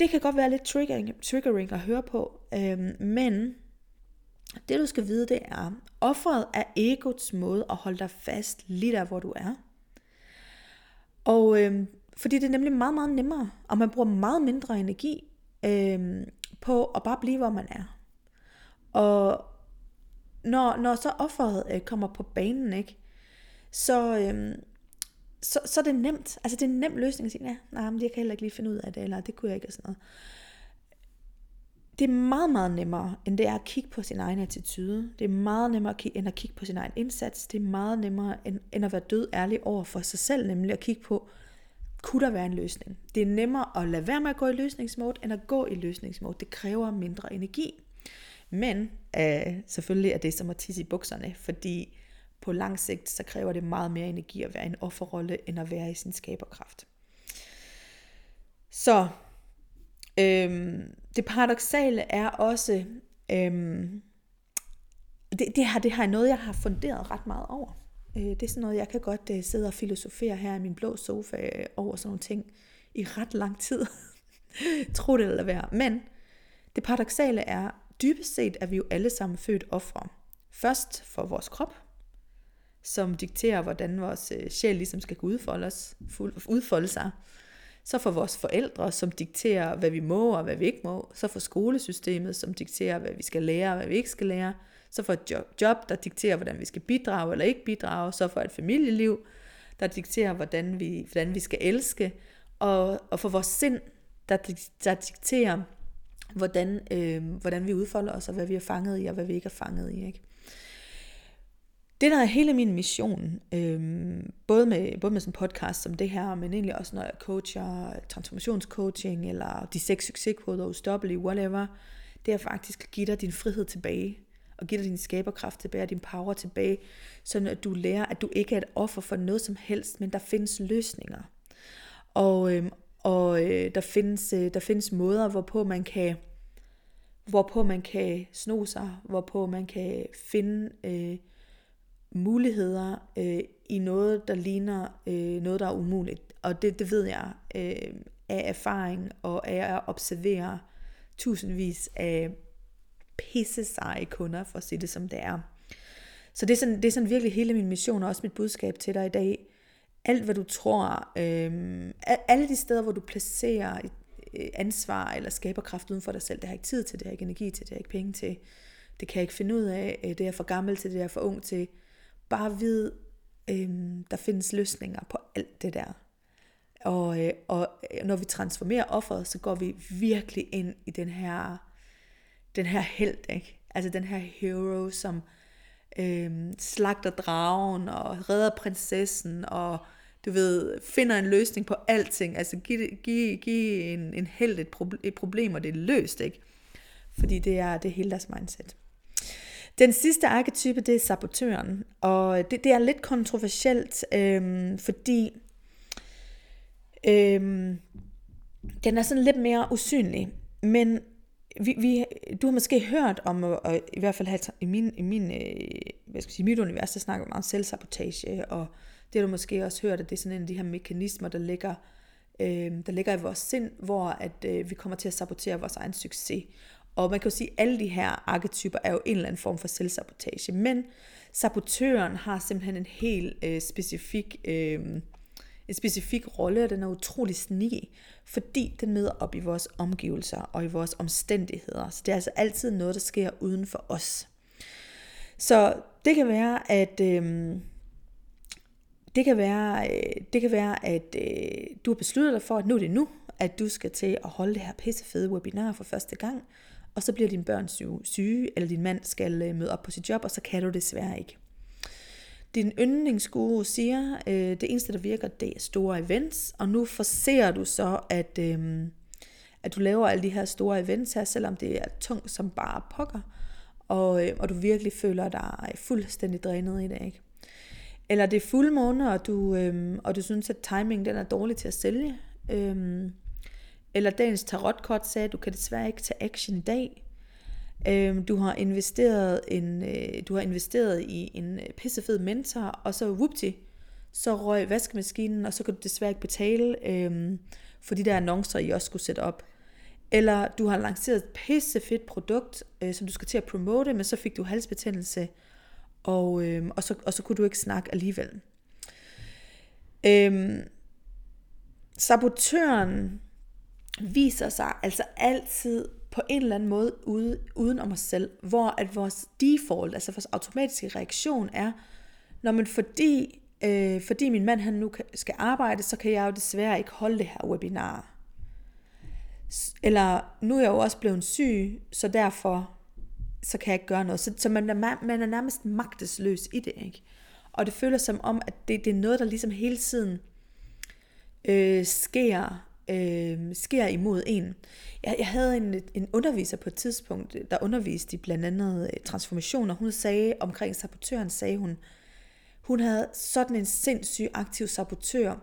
Det 0.00 0.10
kan 0.10 0.20
godt 0.20 0.36
være 0.36 0.50
lidt 0.50 0.62
triggering, 0.62 1.22
triggering 1.22 1.72
at 1.72 1.78
høre 1.78 2.02
på, 2.02 2.40
øh, 2.54 3.00
men 3.00 3.54
det 4.68 4.80
du 4.80 4.86
skal 4.86 5.06
vide, 5.06 5.26
det 5.26 5.38
er, 5.44 5.72
offeret 6.00 6.46
er 6.54 6.64
egots 6.76 7.32
måde 7.32 7.66
at 7.70 7.76
holde 7.76 7.98
dig 7.98 8.10
fast 8.10 8.64
lige 8.66 8.92
der, 8.92 9.04
hvor 9.04 9.20
du 9.20 9.32
er. 9.36 9.54
Og 11.24 11.62
øh, 11.62 11.86
fordi 12.16 12.38
det 12.38 12.44
er 12.44 12.50
nemlig 12.50 12.72
meget, 12.72 12.94
meget 12.94 13.10
nemmere, 13.10 13.50
og 13.68 13.78
man 13.78 13.90
bruger 13.90 14.08
meget 14.08 14.42
mindre 14.42 14.80
energi 14.80 15.24
øh, 15.64 16.26
på 16.60 16.84
at 16.84 17.02
bare 17.02 17.18
blive, 17.20 17.38
hvor 17.38 17.50
man 17.50 17.66
er. 17.70 17.98
Og 18.92 19.44
når, 20.44 20.76
når 20.76 20.94
så 20.94 21.12
offeret 21.18 21.64
øh, 21.70 21.80
kommer 21.80 22.06
på 22.06 22.22
banen, 22.22 22.72
ikke, 22.72 22.98
så, 23.70 24.18
øh, 24.18 24.54
så, 25.42 25.60
så 25.64 25.80
er 25.80 25.84
det 25.84 25.94
nemt. 25.94 26.38
Altså 26.44 26.56
det 26.56 26.62
er 26.62 26.68
en 26.68 26.80
nem 26.80 26.96
løsning 26.96 27.26
at 27.26 27.32
sige, 27.32 27.44
ja, 27.44 27.56
nej, 27.70 27.90
men 27.90 28.02
jeg 28.02 28.10
kan 28.10 28.16
heller 28.16 28.32
ikke 28.32 28.42
lige 28.42 28.50
finde 28.50 28.70
ud 28.70 28.76
af 28.76 28.92
det, 28.92 29.02
eller 29.02 29.20
det 29.20 29.36
kunne 29.36 29.48
jeg 29.48 29.54
ikke, 29.54 29.66
og 29.66 29.72
sådan 29.72 29.82
noget. 29.84 29.98
Det 31.98 32.04
er 32.04 32.12
meget, 32.12 32.50
meget 32.50 32.70
nemmere, 32.70 33.16
end 33.24 33.38
det 33.38 33.46
er 33.46 33.54
at 33.54 33.64
kigge 33.64 33.90
på 33.90 34.02
sin 34.02 34.20
egen 34.20 34.38
attitude. 34.38 35.10
Det 35.18 35.24
er 35.24 35.28
meget 35.28 35.70
nemmere 35.70 35.94
end 36.14 36.28
at 36.28 36.34
kigge 36.34 36.56
på 36.56 36.64
sin 36.64 36.76
egen 36.76 36.92
indsats. 36.96 37.46
Det 37.46 37.58
er 37.58 37.64
meget 37.64 37.98
nemmere 37.98 38.36
end, 38.44 38.60
end 38.72 38.84
at 38.84 38.92
være 38.92 39.02
død 39.10 39.28
ærlig 39.34 39.66
over 39.66 39.84
for 39.84 40.00
sig 40.00 40.18
selv, 40.18 40.46
nemlig 40.46 40.72
at 40.72 40.80
kigge 40.80 41.02
på, 41.02 41.28
kunne 42.02 42.26
der 42.26 42.30
være 42.30 42.46
en 42.46 42.54
løsning? 42.54 42.98
Det 43.14 43.22
er 43.22 43.26
nemmere 43.26 43.82
at 43.82 43.88
lade 43.88 44.06
være 44.06 44.20
med 44.20 44.30
at 44.30 44.36
gå 44.36 44.46
i 44.46 44.52
løsningsmode, 44.52 45.14
end 45.22 45.32
at 45.32 45.46
gå 45.46 45.66
i 45.66 45.74
løsningsmode. 45.74 46.36
Det 46.40 46.50
kræver 46.50 46.90
mindre 46.90 47.32
energi. 47.32 47.80
Men 48.50 48.90
øh, 49.18 49.56
selvfølgelig 49.66 50.10
er 50.10 50.18
det 50.18 50.34
som 50.34 50.50
at 50.50 50.56
tisse 50.56 50.80
i 50.80 50.84
bukserne, 50.84 51.34
fordi 51.34 51.98
på 52.40 52.52
lang 52.52 52.78
sigt, 52.78 53.10
så 53.10 53.22
kræver 53.22 53.52
det 53.52 53.64
meget 53.64 53.90
mere 53.90 54.08
energi 54.08 54.42
at 54.42 54.54
være 54.54 54.64
i 54.64 54.66
en 54.66 54.76
offerrolle, 54.80 55.48
end 55.48 55.58
at 55.58 55.70
være 55.70 55.90
i 55.90 55.94
sin 55.94 56.12
skaberkraft. 56.12 56.86
Så 58.70 59.08
øhm, 60.18 60.94
det 61.16 61.24
paradoxale 61.24 62.00
er 62.00 62.28
også, 62.28 62.84
Øhm, 63.32 64.02
det, 65.32 65.56
det, 65.56 65.66
her, 65.66 65.80
det 65.80 65.92
her 65.92 66.02
er 66.02 66.08
noget, 66.08 66.28
jeg 66.28 66.38
har 66.38 66.52
funderet 66.52 67.10
ret 67.10 67.26
meget 67.26 67.46
over. 67.48 67.72
Øh, 68.16 68.22
det 68.22 68.42
er 68.42 68.48
sådan 68.48 68.60
noget, 68.60 68.76
jeg 68.76 68.88
kan 68.88 69.00
godt 69.00 69.30
øh, 69.30 69.44
sidde 69.44 69.66
og 69.66 69.74
filosofere 69.74 70.36
her 70.36 70.54
i 70.54 70.58
min 70.58 70.74
blå 70.74 70.96
sofa 70.96 71.36
øh, 71.36 71.66
over 71.76 71.96
sådan 71.96 72.08
nogle 72.08 72.18
ting 72.18 72.52
i 72.94 73.04
ret 73.04 73.34
lang 73.34 73.60
tid. 73.60 73.86
Tro 74.94 75.16
det 75.16 75.26
eller 75.26 75.42
være. 75.42 75.68
Men 75.72 76.02
det 76.76 76.84
paradoxale 76.84 77.40
er, 77.40 77.70
dybest 78.02 78.34
set 78.34 78.56
er 78.60 78.66
vi 78.66 78.76
jo 78.76 78.84
alle 78.90 79.10
sammen 79.10 79.38
født 79.38 79.64
ofre. 79.70 80.08
Først 80.50 81.02
for 81.02 81.26
vores 81.26 81.48
krop, 81.48 81.74
som 82.82 83.14
dikterer, 83.14 83.62
hvordan 83.62 84.00
vores 84.00 84.32
øh, 84.36 84.50
sjæl 84.50 84.76
ligesom 84.76 85.00
skal 85.00 85.16
kunne 85.16 85.32
udfolde, 85.34 85.66
os, 85.66 85.96
udfolde 86.48 86.88
sig. 86.88 87.10
Så 87.84 87.98
for 87.98 88.10
vores 88.10 88.36
forældre, 88.36 88.92
som 88.92 89.12
dikterer, 89.12 89.76
hvad 89.76 89.90
vi 89.90 90.00
må 90.00 90.36
og 90.36 90.44
hvad 90.44 90.56
vi 90.56 90.66
ikke 90.66 90.80
må. 90.84 91.10
Så 91.14 91.28
for 91.28 91.38
skolesystemet, 91.38 92.36
som 92.36 92.54
dikterer, 92.54 92.98
hvad 92.98 93.10
vi 93.16 93.22
skal 93.22 93.42
lære 93.42 93.70
og 93.70 93.76
hvad 93.76 93.86
vi 93.86 93.96
ikke 93.96 94.10
skal 94.10 94.26
lære. 94.26 94.54
Så 94.90 95.02
for 95.02 95.12
et 95.12 95.30
job, 95.30 95.46
job, 95.60 95.76
der 95.88 95.94
dikterer, 95.94 96.36
hvordan 96.36 96.60
vi 96.60 96.64
skal 96.64 96.82
bidrage 96.82 97.32
eller 97.32 97.44
ikke 97.44 97.64
bidrage. 97.64 98.12
Så 98.12 98.28
for 98.28 98.40
et 98.40 98.52
familieliv, 98.52 99.26
der 99.80 99.86
dikterer, 99.86 100.32
hvordan 100.32 100.80
vi, 100.80 101.06
hvordan 101.12 101.34
vi 101.34 101.40
skal 101.40 101.58
elske. 101.62 102.12
Og, 102.58 103.00
og 103.10 103.20
for 103.20 103.28
vores 103.28 103.46
sind, 103.46 103.80
der, 104.28 104.36
der 104.84 104.94
dikterer, 104.94 105.62
hvordan, 106.34 106.80
øh, 106.90 107.24
hvordan 107.24 107.66
vi 107.66 107.74
udfolder 107.74 108.12
os, 108.12 108.28
og 108.28 108.34
hvad 108.34 108.46
vi 108.46 108.54
er 108.54 108.60
fanget 108.60 109.02
i, 109.02 109.06
og 109.06 109.14
hvad 109.14 109.24
vi 109.24 109.34
ikke 109.34 109.46
er 109.46 109.50
fanget 109.50 109.92
i. 109.92 110.06
Ikke? 110.06 110.22
Det, 112.00 112.10
der 112.10 112.20
er 112.20 112.24
hele 112.24 112.52
min 112.52 112.72
mission, 112.72 113.40
øh, 113.54 114.22
både, 114.46 114.66
med, 114.66 115.00
både 115.00 115.12
med 115.12 115.20
sådan 115.20 115.28
en 115.28 115.32
podcast 115.32 115.82
som 115.82 115.94
det 115.94 116.10
her, 116.10 116.34
men 116.34 116.52
egentlig 116.52 116.78
også 116.78 116.96
når 116.96 117.02
jeg 117.02 117.12
coacher, 117.18 117.92
transformationscoaching, 118.08 119.28
eller 119.28 119.68
de 119.72 119.80
seks 119.80 120.06
succeskoder, 120.06 120.66
ustoppelige, 120.66 121.18
whatever, 121.18 121.66
det 122.26 122.34
er 122.34 122.38
faktisk 122.38 122.84
at 122.84 122.90
give 122.90 123.06
dig 123.06 123.20
din 123.20 123.32
frihed 123.32 123.64
tilbage, 123.64 124.18
og 124.58 124.66
give 124.66 124.78
dig 124.78 124.88
din 124.88 124.98
skaberkraft 124.98 125.60
tilbage, 125.60 125.82
og 125.82 125.90
din 125.90 126.00
power 126.00 126.32
tilbage, 126.32 126.78
så 127.24 127.48
at 127.50 127.64
du 127.64 127.72
lærer, 127.72 128.06
at 128.06 128.20
du 128.20 128.30
ikke 128.32 128.54
er 128.54 128.58
et 128.58 128.64
offer 128.74 129.00
for 129.00 129.16
noget 129.16 129.40
som 129.40 129.56
helst, 129.60 130.00
men 130.00 130.10
der 130.10 130.18
findes 130.18 130.60
løsninger. 130.60 131.22
Og, 132.14 132.54
øh, 132.54 132.70
og 132.98 133.44
øh, 133.44 133.70
der, 133.74 133.80
findes, 133.80 134.32
øh, 134.32 134.54
der 134.54 134.60
findes 134.60 134.92
måder, 134.92 135.28
hvorpå 135.28 135.64
man 135.64 135.84
kan 135.84 136.16
hvorpå 137.26 137.62
man 137.62 137.82
kan 137.82 138.26
sno 138.32 138.64
sig, 138.64 138.96
hvorpå 139.04 139.46
man 139.46 139.66
kan 139.66 140.06
finde 140.30 140.70
øh, 140.84 141.16
muligheder 142.14 143.08
øh, 143.18 143.40
i 143.68 143.78
noget, 143.78 144.28
der 144.28 144.34
ligner 144.34 145.00
øh, 145.06 145.42
noget, 145.42 145.60
der 145.60 145.66
er 145.66 145.74
umuligt. 145.74 146.32
Og 146.42 146.62
det, 146.62 146.78
det 146.78 146.90
ved 146.90 147.04
jeg 147.04 147.32
øh, 147.54 147.94
af 148.28 148.42
erfaring 148.48 149.10
og 149.22 149.48
af 149.48 149.74
at 149.74 149.80
observere 149.86 150.58
tusindvis 151.18 151.90
af 151.96 152.30
pisse 153.16 153.64
seje 153.64 154.04
kunder, 154.04 154.44
for 154.44 154.58
at 154.58 154.64
sige 154.64 154.80
det 154.80 154.88
som 154.88 155.08
det 155.08 155.18
er. 155.22 155.38
Så 156.34 156.46
det 156.46 156.54
er, 156.54 156.58
sådan, 156.58 156.76
det 156.76 156.84
er 156.84 156.92
sådan 156.92 157.10
virkelig 157.10 157.32
hele 157.32 157.54
min 157.54 157.68
mission, 157.68 158.02
og 158.02 158.08
også 158.08 158.20
mit 158.24 158.32
budskab 158.32 158.78
til 158.78 158.94
dig 158.94 159.06
i 159.06 159.08
dag. 159.08 159.46
Alt 160.04 160.24
hvad 160.24 160.34
du 160.34 160.42
tror, 160.42 161.08
øh, 161.18 161.90
alle 162.28 162.48
de 162.48 162.56
steder, 162.56 162.82
hvor 162.82 162.92
du 162.92 163.00
placerer 163.00 163.80
øh, 164.38 164.48
ansvar 164.54 165.12
eller 165.12 165.30
skaberkraft 165.30 165.90
uden 165.90 166.02
for 166.02 166.12
dig 166.12 166.22
selv, 166.22 166.40
det 166.40 166.44
har 166.44 166.52
jeg 166.52 166.54
ikke 166.54 166.66
tid 166.66 166.84
til, 166.84 166.98
det 166.98 167.06
har 167.06 167.10
jeg 167.10 167.14
ikke 167.14 167.22
energi 167.22 167.50
til, 167.50 167.60
det 167.60 167.68
har 167.68 167.76
jeg 167.76 167.80
ikke 167.80 167.90
penge 167.90 168.12
til, 168.12 168.38
det 169.00 169.08
kan 169.08 169.16
jeg 169.16 169.22
ikke 169.22 169.34
finde 169.34 169.54
ud 169.54 169.62
af, 169.62 170.00
øh, 170.04 170.10
det 170.10 170.20
er 170.20 170.24
jeg 170.24 170.34
for 170.34 170.44
gammel 170.44 170.76
til, 170.76 170.90
det 170.90 170.96
er 170.96 171.02
jeg 171.02 171.10
for 171.10 171.20
ung 171.20 171.42
til, 171.42 171.68
bare 172.28 172.58
vid, 172.58 172.92
øhm, 173.50 174.04
der 174.10 174.16
findes 174.16 174.52
løsninger 174.52 175.00
på 175.10 175.18
alt 175.34 175.62
det 175.62 175.74
der. 175.74 175.92
Og, 176.84 177.24
øh, 177.24 177.32
og 177.48 177.68
øh, 177.94 178.06
når 178.06 178.16
vi 178.16 178.24
transformerer 178.24 178.84
offeret, 178.84 179.26
så 179.26 179.38
går 179.38 179.54
vi 179.54 179.76
virkelig 179.90 180.48
ind 180.52 180.74
i 180.86 180.90
den 180.90 181.08
her, 181.08 181.56
den 182.56 182.66
her 182.66 182.80
held, 182.80 183.18
ikke? 183.28 183.60
Altså 183.74 183.90
den 183.90 184.04
her 184.04 184.18
hero, 184.18 184.90
som 184.90 185.22
øhm, 185.98 186.54
slagter 186.58 187.10
dragen 187.10 187.88
og 187.88 188.30
redder 188.30 188.50
prinsessen 188.56 189.44
og 189.48 189.78
du 190.24 190.30
ved, 190.30 190.78
finder 190.82 191.18
en 191.18 191.26
løsning 191.26 191.66
på 191.66 191.74
alting. 191.88 192.36
Altså 192.36 192.56
giv, 192.56 192.80
giv, 193.02 193.38
giv 193.38 193.92
en, 193.94 194.14
en 194.14 194.26
held 194.26 194.58
et, 194.58 194.68
proble- 194.76 195.00
et 195.02 195.14
problem, 195.14 195.54
og 195.54 195.62
det 195.62 195.68
er 195.68 195.74
løst, 195.74 196.20
ikke? 196.20 196.40
Fordi 197.18 197.38
det 197.38 197.58
er, 197.58 197.78
det 197.78 197.88
er 197.88 197.92
hele 197.92 198.10
deres 198.10 198.28
mindset. 198.28 198.76
Den 199.78 199.92
sidste 199.92 200.26
arketype, 200.26 200.80
det 200.80 200.94
er 200.94 201.00
sabotøren, 201.00 201.84
og 202.00 202.50
det, 202.50 202.64
det 202.64 202.72
er 202.72 202.78
lidt 202.78 203.02
kontroversielt, 203.02 204.04
øhm, 204.14 204.78
fordi 204.78 205.30
øhm, 207.08 207.78
den 208.84 208.98
er 208.98 209.02
sådan 209.02 209.24
lidt 209.24 209.36
mere 209.36 209.68
usynlig, 209.70 210.28
men 210.62 211.00
vi, 211.60 211.74
vi, 211.78 212.04
du 212.42 212.46
har 212.46 212.52
måske 212.52 212.80
hørt 212.80 213.20
om, 213.24 213.42
og 213.42 213.80
i 213.92 214.00
hvert 214.00 214.14
fald 214.14 214.50
i 214.60 214.66
min, 214.66 214.94
i 214.96 215.02
min 215.02 215.30
øh, 215.30 215.80
hvad 216.06 216.22
skal 216.22 216.30
jeg 216.30 216.34
sige, 216.34 216.44
mit 216.44 216.58
univers, 216.58 216.90
der 216.90 217.00
snakker 217.00 217.26
meget 217.26 217.36
om 217.36 217.42
selvsabotage, 217.42 218.44
og 218.50 218.66
det 219.12 219.20
har 219.20 219.26
du 219.26 219.30
måske 219.30 219.64
også 219.64 219.82
hørt, 219.82 220.00
at 220.00 220.10
det 220.10 220.16
er 220.16 220.20
sådan 220.20 220.36
en 220.36 220.42
af 220.42 220.48
de 220.48 220.56
her 220.56 220.62
mekanismer, 220.62 221.28
der 221.28 221.38
ligger, 221.38 221.74
øh, 222.40 222.72
der 222.86 222.92
ligger 222.92 223.12
i 223.12 223.20
vores 223.20 223.38
sind, 223.38 223.70
hvor 223.78 224.08
at 224.08 224.44
øh, 224.46 224.70
vi 224.70 224.74
kommer 224.74 224.96
til 224.96 225.08
at 225.08 225.14
sabotere 225.14 225.60
vores 225.60 225.76
egen 225.76 225.92
succes. 225.92 226.44
Og 226.96 227.10
man 227.10 227.20
kan 227.20 227.30
jo 227.30 227.36
sige, 227.36 227.50
at 227.50 227.54
alle 227.58 227.78
de 227.78 227.88
her 227.88 228.28
arketyper 228.28 228.78
er 228.84 228.92
jo 228.92 229.00
en 229.06 229.16
eller 229.16 229.28
anden 229.28 229.42
form 229.42 229.58
for 229.58 229.68
selvsabotage. 229.68 230.52
Men 230.52 230.84
sabotøren 231.32 232.16
har 232.16 232.38
simpelthen 232.38 232.76
en 232.76 232.86
helt 232.86 233.44
øh, 233.44 233.60
specifik, 233.60 234.40
øh, 234.44 234.80
en 235.68 235.74
specifik 235.74 236.38
rolle, 236.38 236.64
og 236.64 236.70
den 236.70 236.82
er 236.82 236.86
utrolig 236.86 237.36
sneaky, 237.36 237.88
fordi 238.24 238.76
den 238.80 238.92
møder 238.92 239.10
op 239.10 239.34
i 239.34 239.40
vores 239.40 239.68
omgivelser 239.78 240.50
og 240.52 240.64
i 240.64 240.66
vores 240.68 240.96
omstændigheder. 240.98 241.88
Så 241.88 242.02
det 242.06 242.12
er 242.12 242.16
altså 242.16 242.30
altid 242.36 242.70
noget, 242.70 242.94
der 242.94 243.00
sker 243.00 243.30
uden 243.40 243.66
for 243.66 243.84
os. 243.88 244.28
Så 245.38 245.74
det 246.04 246.14
kan 246.14 246.28
være, 246.28 246.72
at... 246.72 247.00
Øh, 247.00 247.56
det 249.16 249.24
kan 249.24 249.36
være, 249.36 249.90
øh, 249.90 250.12
det 250.32 250.40
kan 250.40 250.50
være, 250.50 250.86
at 250.86 251.16
øh, 251.18 251.76
du 251.84 251.90
har 251.90 251.94
besluttet 251.94 252.32
dig 252.32 252.42
for, 252.42 252.58
at 252.58 252.66
nu 252.66 252.74
er 252.74 252.78
det 252.78 252.90
nu, 252.90 253.08
at 253.38 253.58
du 253.58 253.68
skal 253.68 253.90
til 253.90 254.18
at 254.24 254.30
holde 254.30 254.54
det 254.54 254.62
her 254.62 254.72
pissefede 254.78 255.30
webinar 255.30 255.72
for 255.72 255.84
første 255.84 256.16
gang 256.16 256.44
og 256.94 257.02
så 257.02 257.12
bliver 257.12 257.28
dine 257.28 257.44
børn 257.44 257.68
syge, 258.04 258.50
eller 258.56 258.68
din 258.68 258.82
mand 258.82 259.00
skal 259.02 259.42
øh, 259.42 259.54
møde 259.54 259.72
op 259.72 259.82
på 259.82 259.90
sit 259.90 260.08
job, 260.08 260.24
og 260.24 260.30
så 260.30 260.40
kan 260.40 260.62
du 260.62 260.70
desværre 260.70 261.18
ikke. 261.18 261.36
Din 262.54 262.72
yndlingsguru 262.78 263.64
siger, 263.64 264.16
øh, 264.26 264.34
det 264.34 264.70
eneste, 264.70 264.92
der 264.92 264.98
virker, 264.98 265.28
det 265.28 265.52
er 265.56 265.60
store 265.60 266.00
events, 266.00 266.54
og 266.58 266.68
nu 266.68 266.84
forser 266.84 267.50
du 267.50 267.64
så, 267.64 268.00
at, 268.10 268.38
øh, 268.40 268.86
at 269.62 269.74
du 269.74 269.80
laver 269.80 270.08
alle 270.08 270.22
de 270.22 270.28
her 270.28 270.44
store 270.44 270.80
events 270.80 271.12
her, 271.12 271.24
selvom 271.24 271.56
det 271.56 271.78
er 271.78 271.84
tungt 272.00 272.30
som 272.30 272.50
bare 272.50 272.80
pokker, 272.90 273.20
og, 273.88 274.28
øh, 274.28 274.36
og 274.38 274.48
du 274.48 274.54
virkelig 274.54 274.92
føler 274.92 275.28
dig 275.28 275.56
øh, 275.62 275.78
fuldstændig 275.78 276.44
drænet 276.44 276.82
i 276.82 276.88
det, 276.88 276.98
ikke? 277.04 277.20
Eller 278.08 278.26
det 278.26 278.36
er 278.36 278.46
fuldmåne, 278.46 279.12
og 279.12 279.26
du, 279.26 279.54
øh, 279.54 279.98
og 280.04 280.16
du 280.16 280.22
synes, 280.22 280.50
at 280.50 280.56
timing 280.58 281.04
den 281.04 281.16
er 281.16 281.22
dårlig 281.22 281.56
til 281.56 281.68
at 281.68 281.74
sælge. 281.74 282.14
Øh, 282.50 283.10
eller 283.94 284.10
dagens 284.10 284.44
tarotkort 284.44 285.06
sagde, 285.06 285.24
at 285.24 285.32
du 285.32 285.36
kan 285.36 285.52
desværre 285.52 285.86
ikke 285.86 286.02
tage 286.02 286.22
action 286.22 286.56
i 286.56 286.60
dag. 286.60 287.04
Øhm, 287.88 288.24
du 288.24 288.36
har 288.36 288.54
investeret 288.54 289.40
en, 289.48 289.82
øh, 289.82 290.22
du 290.28 290.34
har 290.34 290.40
investeret 290.40 291.02
i 291.02 291.30
en 291.34 291.58
øh, 291.58 291.66
pissefed 291.76 292.18
mentor, 292.18 292.80
og 292.84 292.94
så 292.94 293.10
whoopty, 293.10 293.50
så 294.12 294.36
røg 294.36 294.70
vaskemaskinen, 294.70 295.46
og 295.46 295.54
så 295.54 295.64
kan 295.64 295.74
du 295.74 295.80
desværre 295.82 296.10
ikke 296.10 296.20
betale 296.20 296.88
øhm, 296.88 297.38
for 297.80 297.94
de 297.94 298.04
der 298.04 298.16
annoncer, 298.16 298.58
I 298.58 298.70
også 298.70 298.86
skulle 298.86 299.02
sætte 299.02 299.20
op. 299.20 299.42
Eller 300.10 300.48
du 300.48 300.66
har 300.66 300.78
lanceret 300.78 301.16
et 301.16 301.24
pissefedt 301.24 302.06
produkt, 302.06 302.64
øh, 302.82 302.94
som 302.94 303.06
du 303.06 303.12
skal 303.12 303.28
til 303.28 303.38
at 303.38 303.44
promote, 303.44 303.94
men 303.94 304.04
så 304.04 304.16
fik 304.16 304.36
du 304.36 304.42
halsbetændelse, 304.42 305.28
og, 306.02 306.46
øhm, 306.46 306.70
og, 306.76 306.82
så, 306.82 306.94
og 307.06 307.14
så 307.14 307.22
kunne 307.22 307.36
du 307.36 307.44
ikke 307.44 307.58
snakke 307.58 307.92
alligevel. 307.92 308.40
Øhm, 310.06 310.68
sabotøren 311.98 313.20
viser 314.00 314.48
sig 314.48 314.72
altså 314.82 315.02
altid 315.16 315.88
på 316.10 316.22
en 316.28 316.42
eller 316.42 316.54
anden 316.54 316.68
måde 316.68 317.08
ude, 317.08 317.38
uden 317.54 317.78
om 317.78 317.92
os 317.92 318.00
selv, 318.00 318.30
hvor 318.42 318.74
at 318.78 318.96
vores 318.96 319.28
default, 319.40 319.94
altså 319.94 320.12
vores 320.12 320.26
automatiske 320.26 320.88
reaktion 320.88 321.50
er, 321.52 321.72
når 322.42 322.52
man 322.52 322.66
fordi, 322.66 323.40
øh, 323.64 324.02
fordi 324.02 324.28
min 324.28 324.44
mand 324.44 324.60
han 324.60 324.74
nu 324.74 324.92
skal 325.14 325.34
arbejde, 325.38 325.82
så 325.82 325.96
kan 325.96 326.12
jeg 326.12 326.26
jo 326.26 326.30
desværre 326.30 326.78
ikke 326.78 326.90
holde 326.90 327.18
det 327.18 327.26
her 327.26 327.46
webinar. 327.46 328.10
Eller 329.82 330.20
nu 330.40 330.56
er 330.56 330.60
jeg 330.60 330.68
jo 330.68 330.78
også 330.78 330.98
blevet 330.98 331.24
syg, 331.24 331.82
så 331.92 332.08
derfor 332.08 332.70
så 333.42 333.58
kan 333.58 333.70
jeg 333.70 333.74
ikke 333.74 333.86
gøre 333.86 334.04
noget. 334.04 334.20
Så, 334.20 334.34
så 334.36 334.48
man, 334.48 334.70
er, 334.70 335.04
man 335.04 335.22
er 335.22 335.26
nærmest 335.26 335.64
magtesløs 335.64 336.48
i 336.52 336.60
det, 336.60 336.72
ikke? 336.76 337.02
Og 337.52 337.66
det 337.66 337.74
føles 337.74 338.02
som 338.02 338.20
om, 338.22 338.42
at 338.46 338.68
det, 338.68 338.84
det 338.84 338.90
er 338.90 338.94
noget, 338.94 339.18
der 339.18 339.24
ligesom 339.24 339.50
hele 339.50 339.76
tiden 339.76 340.18
øh, 341.44 341.84
sker 341.84 342.66
øh, 342.90 343.54
sker 343.54 343.86
imod 343.86 344.22
en. 344.26 344.54
Jeg, 345.02 345.16
jeg 345.18 345.26
havde 345.26 345.56
en, 345.56 345.74
en 345.94 346.08
underviser 346.12 346.56
på 346.56 346.68
et 346.68 346.74
tidspunkt, 346.74 347.36
der 347.50 347.58
underviste 347.62 348.14
i 348.14 348.16
blandt 348.16 348.44
andet 348.44 348.90
øh, 348.94 349.00
transformationer. 349.04 349.74
Hun 349.74 349.92
sagde 349.92 350.34
omkring 350.40 350.76
sabotøren, 350.76 351.30
sagde 351.30 351.56
hun, 351.56 351.78
hun 352.60 352.80
havde 352.80 353.08
sådan 353.12 353.56
en 353.56 353.66
sindssyg 353.66 354.28
aktiv 354.34 354.66
sabotør, 354.66 355.34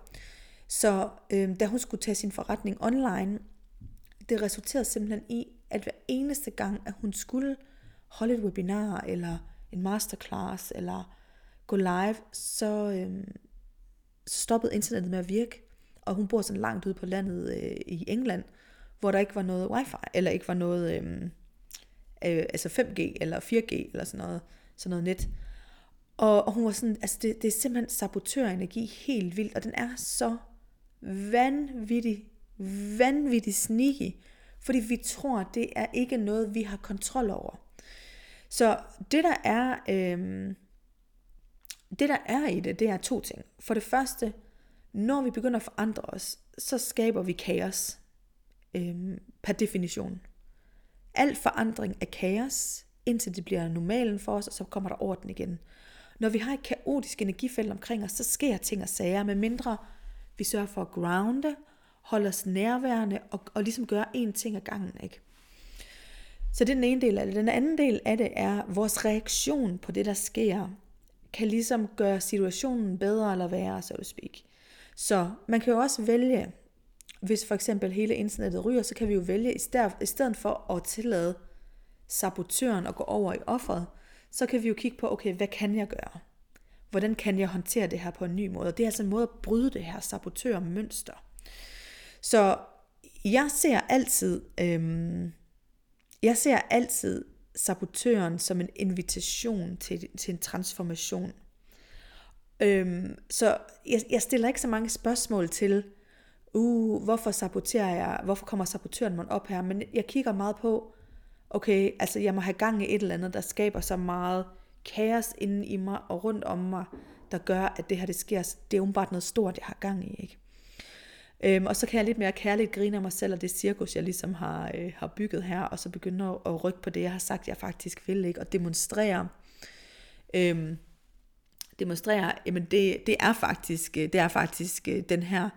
så 0.68 1.10
øh, 1.30 1.60
da 1.60 1.66
hun 1.66 1.80
skulle 1.80 2.02
tage 2.02 2.16
sin 2.16 2.32
forretning 2.32 2.78
online, 2.84 3.40
det 4.30 4.42
resulterede 4.42 4.86
simpelthen 4.86 5.24
i, 5.30 5.48
at 5.70 5.84
hver 5.84 5.92
eneste 6.08 6.52
gang, 6.52 6.82
at 6.86 6.94
hun 7.02 7.14
skulle 7.14 7.56
holde 8.08 8.34
et 8.34 8.40
webinar, 8.40 9.04
eller 9.08 9.38
en 9.72 9.82
masterclass, 9.82 10.74
eller 10.76 11.18
gå 11.68 11.76
live, 11.76 12.16
så, 12.32 12.92
øh, 12.92 13.24
så 14.28 14.42
stoppede 14.42 14.76
internettet 14.76 15.12
med 15.12 15.20
at 15.20 15.30
virke. 15.30 15.71
Og 16.02 16.16
hun 16.16 16.28
bor 16.28 16.42
sådan 16.42 16.62
langt 16.62 16.86
ude 16.86 16.94
på 16.94 17.06
landet 17.06 17.58
øh, 17.58 17.78
i 17.88 18.04
England, 18.08 18.44
hvor 19.00 19.12
der 19.12 19.20
ikke 19.20 19.36
var 19.36 19.42
noget 19.42 19.70
wifi, 19.70 19.96
eller 20.14 20.32
ikke 20.32 20.48
var 20.48 20.54
noget, 20.54 20.94
øh, 20.94 21.22
øh, 22.26 22.46
altså 22.50 22.70
5G, 22.70 23.14
eller 23.22 23.40
4G, 23.40 23.90
eller 23.92 24.04
sådan 24.04 24.26
noget, 24.26 24.42
sådan 24.76 24.90
noget 24.90 25.04
net. 25.04 25.30
Og, 26.18 26.48
og 26.48 26.54
hun 26.54 26.66
var 26.66 26.72
sådan, 26.72 26.98
altså 27.02 27.18
det, 27.22 27.42
det 27.42 27.48
er 27.48 27.60
simpelthen 27.62 27.90
sabotørenergi 27.90 28.86
helt 28.86 29.38
vildt, 29.38 29.56
og 29.56 29.64
den 29.64 29.72
er 29.74 29.90
så 29.96 30.38
vanvittig, 31.32 32.26
vanvittig 32.98 33.56
sneaky, 33.56 34.16
fordi 34.60 34.80
vi 34.80 34.98
tror, 34.98 35.50
det 35.54 35.70
er 35.76 35.86
ikke 35.94 36.18
noget, 36.18 36.56
vi 36.56 36.62
har 36.62 36.78
kontrol 36.78 37.30
over. 37.30 37.60
Så 38.50 38.80
det 39.12 39.24
der 39.24 39.36
er, 39.44 39.76
øh, 39.90 40.54
det 42.00 42.10
der 42.10 42.18
er 42.26 42.48
i 42.48 42.60
det, 42.60 42.80
det 42.80 42.90
er 42.90 42.98
to 42.98 43.22
ting. 43.22 43.42
For 43.60 43.74
det 43.74 43.84
første, 43.84 44.34
når 44.94 45.22
vi 45.22 45.32
begynder 45.32 45.60
at 45.60 45.64
forandre 45.64 46.04
os, 46.04 46.40
så 46.58 46.78
skaber 46.78 47.22
vi 47.22 47.32
kaos 47.32 48.00
øhm, 48.74 49.20
per 49.42 49.54
definition. 49.54 50.22
Al 51.14 51.36
forandring 51.36 51.96
er 52.02 52.06
kaos, 52.06 52.86
indtil 53.06 53.36
det 53.36 53.46
bliver 53.46 53.68
normalen 53.68 54.20
for 54.20 54.36
os, 54.36 54.48
og 54.48 54.54
så 54.54 54.64
kommer 54.64 54.90
der 54.90 55.04
orden 55.04 55.30
igen. 55.30 55.60
Når 56.20 56.30
vi 56.30 56.38
har 56.38 56.54
et 56.54 56.64
kaotisk 56.64 57.22
energifelt 57.22 57.72
omkring 57.72 58.04
os, 58.04 58.12
så 58.12 58.24
sker 58.24 58.58
ting 58.58 58.82
og 58.82 58.90
sager, 58.90 59.24
med 59.24 59.36
mindre 59.36 59.78
vi 60.38 60.44
sørger 60.44 60.66
for 60.66 60.82
at 60.82 60.92
grounde, 60.92 61.56
holde 62.02 62.28
os 62.28 62.46
nærværende 62.46 63.20
og, 63.32 63.42
og 63.54 63.64
ligesom 63.64 63.88
gøre 63.88 64.06
én 64.16 64.32
ting 64.32 64.56
ad 64.56 64.62
gangen. 64.62 64.94
Ikke? 65.04 65.22
Så 66.54 66.64
det 66.64 66.70
er 66.70 66.76
den 66.76 66.84
ene 66.84 67.02
del 67.02 67.18
af 67.18 67.26
det. 67.26 67.36
Den 67.36 67.50
anden 67.50 67.78
del 67.78 68.00
af 68.06 68.18
det 68.18 68.30
er, 68.36 68.64
vores 68.68 69.06
reaktion 69.06 69.78
på 69.78 69.92
det, 69.92 70.06
der 70.06 70.14
sker, 70.14 70.70
kan 71.34 71.48
ligesom 71.48 71.88
gøre 71.96 72.22
situationen 72.22 72.98
bedre 72.98 73.32
eller 73.32 73.48
værre, 73.48 73.82
så 73.82 73.98
to 73.98 74.04
speak. 74.04 74.32
Så 74.96 75.32
man 75.48 75.60
kan 75.60 75.74
jo 75.74 75.80
også 75.80 76.02
vælge, 76.02 76.52
hvis 77.22 77.46
for 77.46 77.56
eksempel 77.56 77.92
hele 77.92 78.16
internettet 78.16 78.66
ryger, 78.66 78.82
så 78.82 78.96
kan 78.96 79.08
vi 79.08 79.14
jo 79.14 79.20
vælge, 79.20 79.54
i 80.02 80.06
stedet 80.06 80.38
for 80.38 80.72
at 80.72 80.84
tillade 80.84 81.38
sabotøren 82.08 82.88
at 82.88 82.96
gå 82.96 83.04
over 83.04 83.34
i 83.34 83.38
offeret, 83.48 83.86
så 84.32 84.46
kan 84.46 84.64
vi 84.64 84.68
jo 84.68 84.74
kigge 84.74 84.98
på, 84.98 85.12
okay, 85.12 85.34
hvad 85.34 85.48
kan 85.48 85.76
jeg 85.76 85.88
gøre? 85.88 86.20
Hvordan 86.90 87.16
kan 87.16 87.40
jeg 87.40 87.48
håndtere 87.48 87.88
det 87.88 88.00
her 88.00 88.12
på 88.12 88.26
en 88.26 88.36
ny 88.36 88.48
måde? 88.48 88.68
Og 88.68 88.78
det 88.78 88.84
er 88.84 88.88
altså 88.88 89.04
en 89.04 89.10
måde 89.10 89.24
at 89.24 89.42
bryde 89.44 89.70
det 89.70 89.84
her 89.84 90.00
sabotørmønster. 90.00 91.24
Så 92.22 92.58
jeg 93.26 93.52
ser 93.52 93.80
altid, 93.80 94.42
øhm, 94.60 95.32
jeg 96.24 96.38
ser 96.38 96.58
altid 96.58 97.26
sabotøren 97.56 98.40
som 98.40 98.62
en 98.62 98.70
invitation 98.76 99.78
til, 99.78 100.18
til 100.18 100.34
en 100.34 100.40
transformation. 100.40 101.32
Øhm, 102.62 103.18
så 103.30 103.58
jeg, 103.86 104.02
jeg 104.10 104.22
stiller 104.22 104.48
ikke 104.48 104.62
så 104.62 104.68
mange 104.68 104.90
spørgsmål 104.90 105.50
til, 105.50 105.84
uh, 106.54 107.04
hvorfor 107.04 107.32
saboterer 107.32 107.96
jeg, 107.96 108.20
hvorfor 108.24 108.46
kommer 108.46 108.66
sabotøren 108.66 109.16
mig 109.16 109.32
op 109.32 109.48
her, 109.48 109.62
men 109.62 109.84
jeg 109.94 110.08
kigger 110.08 110.34
meget 110.34 110.56
på, 110.56 110.96
okay, 111.50 111.92
altså 112.00 112.20
jeg 112.20 112.36
må 112.36 112.42
have 112.42 112.54
gang 112.54 112.84
i 112.84 112.96
et 112.96 113.02
eller 113.02 113.16
andet, 113.16 113.34
der 113.34 113.42
skaber 113.42 113.82
så 113.82 113.98
meget 113.98 114.46
kaos 114.86 115.34
inde 115.38 115.66
i 115.66 115.78
mig 115.78 116.00
og 116.10 116.24
rundt 116.24 116.44
om 116.44 116.58
mig, 116.58 116.86
der 117.32 117.38
gør, 117.38 117.74
at 117.78 117.90
det 117.90 117.98
her 117.98 118.06
det 118.06 118.16
sker. 118.16 118.56
Det 118.72 118.78
er 118.78 118.92
bare 118.92 119.08
noget 119.12 119.24
stort, 119.24 119.58
jeg 119.58 119.66
har 119.66 119.78
gang 119.80 120.06
i. 120.06 120.16
Ikke? 120.22 120.38
Øhm, 121.44 121.66
og 121.66 121.76
så 121.76 121.88
kan 121.88 121.98
jeg 121.98 122.06
lidt 122.06 122.18
mere 122.18 122.32
kærligt 122.32 122.72
grine 122.72 122.96
af 122.96 123.02
mig 123.02 123.14
selv, 123.14 123.34
og 123.34 123.42
det 123.42 123.52
cirkus, 123.52 123.96
jeg 123.96 124.04
ligesom 124.04 124.34
har, 124.34 124.72
øh, 124.76 124.94
har 124.96 125.08
bygget 125.08 125.44
her, 125.44 125.62
og 125.62 125.80
så 125.80 125.90
begynde 125.90 126.26
at, 126.26 126.38
at 126.46 126.64
rykke 126.64 126.82
på 126.82 126.90
det, 126.90 127.02
jeg 127.02 127.12
har 127.12 127.20
sagt, 127.20 127.48
jeg 127.48 127.58
faktisk 127.58 128.08
vil, 128.08 128.26
ikke? 128.26 128.40
og 128.40 128.54
demonstrere. 128.54 129.28
Øhm, 130.34 130.78
demonstrere, 131.82 132.32
jamen 132.46 132.68
det, 132.72 133.08
det 133.08 133.16
er 133.20 133.34
faktisk, 133.34 133.98
øh, 133.98 134.04
det 134.04 134.16
er 134.16 134.28
faktisk 134.28 134.88
øh, 134.88 135.04
den 135.10 135.24
her 135.24 135.50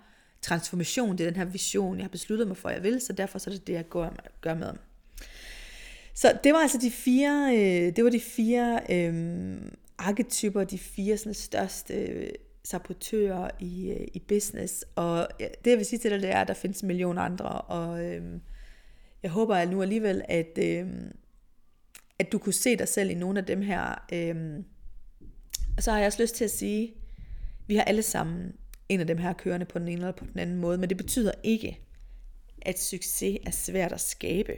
transformation, 0.43 1.19
det 1.19 1.27
er 1.27 1.31
den 1.31 1.37
her 1.37 1.45
vision, 1.45 1.97
jeg 1.97 2.05
har 2.05 2.09
besluttet 2.09 2.49
mig 2.49 2.57
for, 2.57 2.69
at 2.69 2.75
jeg 2.75 2.83
vil, 2.83 3.01
så 3.01 3.13
derfor 3.13 3.39
så 3.39 3.51
er 3.51 3.55
det 3.55 3.67
det, 3.67 3.73
jeg 3.73 3.89
gør, 3.89 4.11
gør 4.41 4.55
med. 4.55 4.73
Så 6.15 6.39
det 6.45 6.53
var 6.53 6.59
altså 6.59 6.79
de 6.79 6.91
fire, 6.91 7.51
øh, 7.57 7.97
det 7.97 8.05
var 8.05 8.11
de 8.11 8.21
fire 8.21 8.81
øh, 8.91 9.57
arketyper, 9.99 10.65
de 10.65 10.79
fire 10.79 11.17
sådan, 11.17 11.35
største 11.35 11.95
øh, 11.95 12.31
sabotører 12.65 13.51
i, 13.61 13.91
øh, 13.91 14.07
i 14.15 14.19
business. 14.29 14.85
Og 14.95 15.29
det 15.39 15.71
jeg 15.71 15.79
vil 15.79 15.87
sige 15.87 15.99
til 15.99 16.11
dig, 16.11 16.23
det 16.23 16.31
er, 16.31 16.41
at 16.41 16.49
der 16.49 16.55
findes 16.55 16.81
en 16.81 16.87
million 16.87 17.19
andre, 17.19 17.61
og 17.61 18.05
øh, 18.05 18.23
jeg 19.23 19.31
håber 19.31 19.57
at 19.57 19.71
nu 19.71 19.83
alligevel, 19.83 20.23
at, 20.29 20.59
øh, 20.59 20.87
at 22.19 22.33
du 22.33 22.39
kunne 22.39 22.53
se 22.53 22.77
dig 22.77 22.89
selv 22.89 23.11
i 23.11 23.15
nogle 23.15 23.39
af 23.39 23.47
dem 23.47 23.63
her. 23.63 24.05
Øh, 24.13 24.65
så 25.79 25.91
har 25.91 25.99
jeg 25.99 26.07
også 26.07 26.23
lyst 26.23 26.35
til 26.35 26.45
at 26.45 26.51
sige, 26.51 26.95
vi 27.67 27.77
har 27.77 27.85
alle 27.85 28.03
sammen 28.03 28.53
en 28.89 29.01
af 29.01 29.07
dem 29.07 29.19
her 29.19 29.33
kørende 29.33 29.67
på 29.67 29.79
den 29.79 29.89
ene 29.89 29.97
eller 29.97 30.13
på 30.13 30.25
den 30.25 30.39
anden 30.39 30.57
måde, 30.57 30.79
men 30.79 30.89
det 30.89 30.97
betyder 30.97 31.33
ikke, 31.43 31.81
at 32.63 32.81
succes 32.81 33.39
er 33.47 33.51
svært 33.51 33.93
at 33.93 34.01
skabe. 34.01 34.53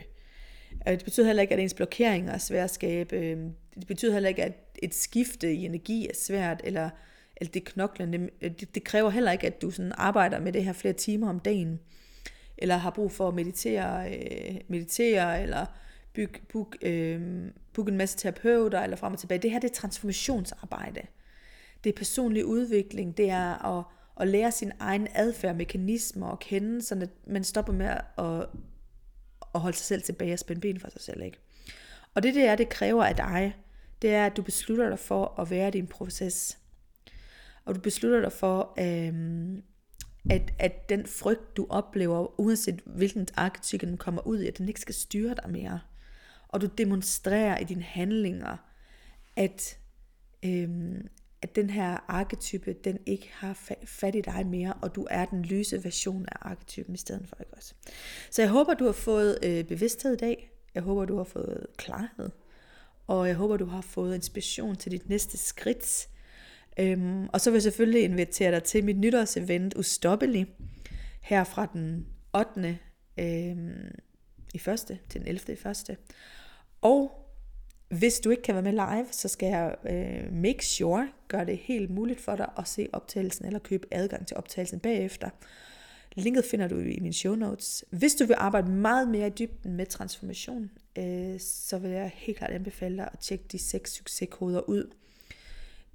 Det 0.87 1.05
betyder 1.05 1.27
heller 1.27 1.43
ikke, 1.43 1.55
at 1.55 1.61
ens 1.61 1.75
blokeringer 1.75 2.33
er 2.33 2.39
svært 2.39 2.64
at 2.64 2.71
skabe. 2.71 3.17
Øhm, 3.17 3.53
det 3.75 3.87
betyder 3.87 4.12
heller 4.12 4.29
ikke, 4.29 4.45
at 4.45 4.53
et 4.83 4.95
skifte 4.95 5.53
i 5.53 5.64
energi 5.64 6.07
er 6.07 6.14
svært, 6.14 6.61
eller, 6.64 6.91
eller 7.37 7.53
det 7.53 7.64
knoklende. 7.64 8.31
Øh, 8.43 8.51
det, 8.51 8.75
det 8.75 8.85
kræver 8.85 9.11
heller 9.11 9.33
ikke, 9.33 9.47
at 9.47 9.62
du 9.62 9.71
sådan 9.71 9.93
arbejder 9.97 10.41
med 10.41 10.53
det 10.53 10.64
her 10.64 10.73
flere 10.73 10.95
timer 10.95 11.29
om 11.29 11.41
dagen, 11.41 11.81
eller 12.59 12.77
har 12.77 12.91
brug 12.91 13.12
for 13.12 13.29
at 13.29 13.35
meditere, 13.35 14.12
øh, 14.14 14.57
meditere 14.69 15.43
eller 15.43 15.67
book, 16.17 16.41
book, 16.53 16.77
øh, 16.83 17.45
book 17.73 17.89
en 17.89 17.97
masse 17.97 18.17
terapeuter, 18.19 18.81
eller 18.81 18.97
frem 18.97 19.12
og 19.12 19.19
tilbage. 19.19 19.43
Det 19.43 19.51
her 19.51 19.59
det 19.59 19.71
er 19.71 19.75
transformationsarbejde. 19.75 21.01
Det 21.85 21.91
er 21.91 21.97
personlig 21.97 22.45
udvikling, 22.45 23.17
det 23.17 23.31
er 23.31 23.79
at, 23.79 23.85
at 24.21 24.29
lære 24.29 24.53
sin 24.53 24.73
egen 24.79 25.09
adfærd, 25.14 25.57
mekanismer 25.57 26.27
og 26.27 26.39
kende, 26.39 26.83
så 26.83 27.09
man 27.27 27.45
stopper 27.45 27.73
med 27.73 27.87
at 28.19 28.47
at 29.57 29.61
holde 29.61 29.77
sig 29.77 29.87
selv 29.87 30.03
tilbage 30.03 30.33
og 30.33 30.39
spænde 30.39 30.61
ben 30.61 30.81
for 30.81 30.91
sig 30.91 31.01
selv. 31.01 31.23
Ikke? 31.23 31.39
Og 32.14 32.23
det 32.23 32.35
det 32.35 32.45
er, 32.45 32.57
det 32.57 32.69
kræver 32.69 33.05
af 33.05 33.17
dig, 33.17 33.57
det 34.03 34.14
er, 34.14 34.27
at 34.27 34.37
du 34.37 34.43
beslutter 34.43 34.89
dig 34.89 34.99
for 34.99 35.41
at 35.41 35.51
være 35.51 35.71
din 35.71 35.87
proces. 35.87 36.59
Og 37.64 37.75
du 37.75 37.81
beslutter 37.81 38.21
dig 38.21 38.33
for, 38.33 38.75
øh, 38.79 39.59
at, 40.31 40.53
at 40.59 40.89
den 40.89 41.07
frygt, 41.07 41.57
du 41.57 41.67
oplever, 41.71 42.41
uanset 42.41 42.83
hvilken 42.87 43.29
arketype 43.35 43.87
den 43.87 43.97
kommer 43.97 44.27
ud 44.27 44.41
i, 44.41 44.47
at 44.47 44.59
den 44.59 44.69
ikke 44.69 44.81
skal 44.81 44.95
styre 44.95 45.35
dig 45.43 45.51
mere. 45.51 45.81
Og 46.49 46.61
du 46.61 46.67
demonstrerer 46.67 47.59
i 47.59 47.65
dine 47.65 47.83
handlinger, 47.83 48.57
at, 49.37 49.79
øhm, 50.45 51.09
at 51.43 51.57
den 51.57 51.71
her 51.71 52.05
arketype, 52.09 52.73
den 52.73 52.99
ikke 53.07 53.31
har 53.33 53.77
fat 53.85 54.15
i 54.15 54.21
dig 54.21 54.47
mere, 54.47 54.73
og 54.73 54.95
du 54.95 55.07
er 55.11 55.25
den 55.25 55.43
lyse 55.43 55.85
version 55.85 56.27
af 56.29 56.37
arketypen 56.41 56.95
i 56.95 56.99
stedet 56.99 57.29
for, 57.29 57.37
ikke 57.41 57.55
også? 57.55 57.75
Så 58.31 58.43
jeg 58.43 58.51
håber, 58.51 58.75
du 58.75 58.85
har 58.85 58.93
fået 58.93 59.39
øh, 59.43 59.65
bevidsthed 59.65 60.13
i 60.13 60.17
dag. 60.17 60.51
Jeg 60.75 60.83
håber, 60.83 61.05
du 61.05 61.17
har 61.17 61.25
fået 61.25 61.67
klarhed. 61.77 62.31
Og 63.07 63.29
jeg 63.29 63.37
håber, 63.37 63.57
du 63.57 63.67
har 63.67 63.81
fået 63.81 64.15
inspiration 64.15 64.77
til 64.77 64.93
dit 64.93 65.09
næste 65.09 65.39
skridt. 65.39 66.09
Øhm, 66.79 67.29
og 67.29 67.41
så 67.41 67.51
vil 67.51 67.57
jeg 67.57 67.63
selvfølgelig 67.63 68.03
invitere 68.03 68.51
dig 68.51 68.63
til 68.63 68.85
mit 68.85 68.99
nytårsevent 68.99 69.75
Ustoppelig, 69.77 70.47
her 71.23 71.45
fra 71.45 71.67
den 71.67 72.07
8. 72.35 72.79
Øhm, 73.19 73.91
i 74.57 74.59
første 74.59 74.99
til 75.09 75.21
den 75.21 75.29
11. 75.29 75.53
i 75.53 75.57
første. 75.57 75.97
Og 76.81 77.27
hvis 77.89 78.21
du 78.21 78.31
ikke 78.31 78.43
kan 78.43 78.55
være 78.55 78.63
med 78.63 78.73
live, 78.73 79.07
så 79.11 79.29
skal 79.29 79.49
jeg 79.49 79.77
øh, 79.85 80.33
make 80.33 80.67
sure, 80.67 81.09
gøre 81.29 81.47
det 81.47 81.59
helt 81.59 81.91
muligt 81.91 82.21
for 82.21 82.37
dig 82.37 82.51
at 82.59 82.69
se 82.69 82.89
optagelsen 82.93 83.47
eller 83.47 83.59
købe 83.59 83.87
adgang 83.91 84.27
til 84.27 84.37
optagelsen 84.37 84.81
bagefter. 84.81 85.31
Linket 86.15 86.45
finder 86.45 86.69
du 86.69 86.79
i 86.79 86.99
mine 87.01 87.13
show 87.13 87.35
notes. 87.35 87.85
Hvis 87.91 88.15
du 88.15 88.25
vil 88.27 88.35
arbejde 88.39 88.71
meget 88.71 89.09
mere 89.09 89.27
i 89.27 89.31
dybden 89.31 89.73
med 89.73 89.87
transformation, 89.87 90.71
øh, 90.99 91.41
så 91.41 91.79
vil 91.79 91.91
jeg 91.91 92.11
helt 92.15 92.39
klart 92.39 92.51
anbefale 92.51 92.97
dig 92.97 93.09
at 93.13 93.19
tjekke 93.19 93.45
de 93.53 93.59
seks 93.59 93.93
succeskoder 93.93 94.61
ud. 94.61 94.91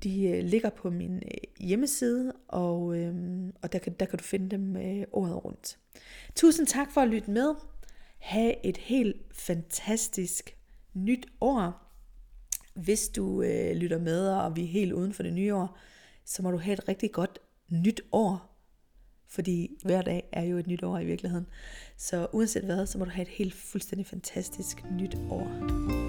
De 0.03 0.27
øh, 0.27 0.43
ligger 0.43 0.69
på 0.69 0.89
min 0.89 1.15
øh, 1.15 1.67
hjemmeside, 1.67 2.33
og, 2.47 2.97
øh, 2.97 3.15
og 3.61 3.73
der, 3.73 3.79
kan, 3.79 3.93
der 3.99 4.05
kan 4.05 4.19
du 4.19 4.23
finde 4.23 4.49
dem 4.49 4.75
øh, 4.75 5.03
året 5.11 5.45
rundt. 5.45 5.77
Tusind 6.35 6.67
tak 6.67 6.91
for 6.93 7.01
at 7.01 7.07
lytte 7.07 7.31
med 7.31 7.55
have 8.21 8.65
et 8.65 8.77
helt 8.77 9.15
fantastisk 9.31 10.57
nyt 10.93 11.25
år. 11.41 11.93
Hvis 12.73 13.09
du 13.09 13.41
øh, 13.41 13.75
lytter 13.75 13.99
med, 13.99 14.29
og 14.29 14.55
vi 14.55 14.63
er 14.63 14.67
helt 14.67 14.93
uden 14.93 15.13
for 15.13 15.23
det 15.23 15.33
nye 15.33 15.55
år, 15.55 15.77
så 16.25 16.41
må 16.43 16.51
du 16.51 16.57
have 16.57 16.73
et 16.73 16.87
rigtig 16.87 17.11
godt 17.11 17.39
nyt 17.69 18.01
år. 18.11 18.51
Fordi 19.27 19.77
hver 19.83 20.01
dag 20.01 20.29
er 20.31 20.43
jo 20.43 20.57
et 20.57 20.67
nyt 20.67 20.83
år 20.83 20.99
i 20.99 21.05
virkeligheden. 21.05 21.47
Så 21.97 22.27
uanset 22.33 22.63
hvad, 22.63 22.85
så 22.85 22.97
må 22.97 23.05
du 23.05 23.11
have 23.11 23.21
et 23.21 23.27
helt 23.27 23.53
fuldstændig 23.53 24.07
fantastisk 24.07 24.83
nyt 24.91 25.15
år. 25.29 26.00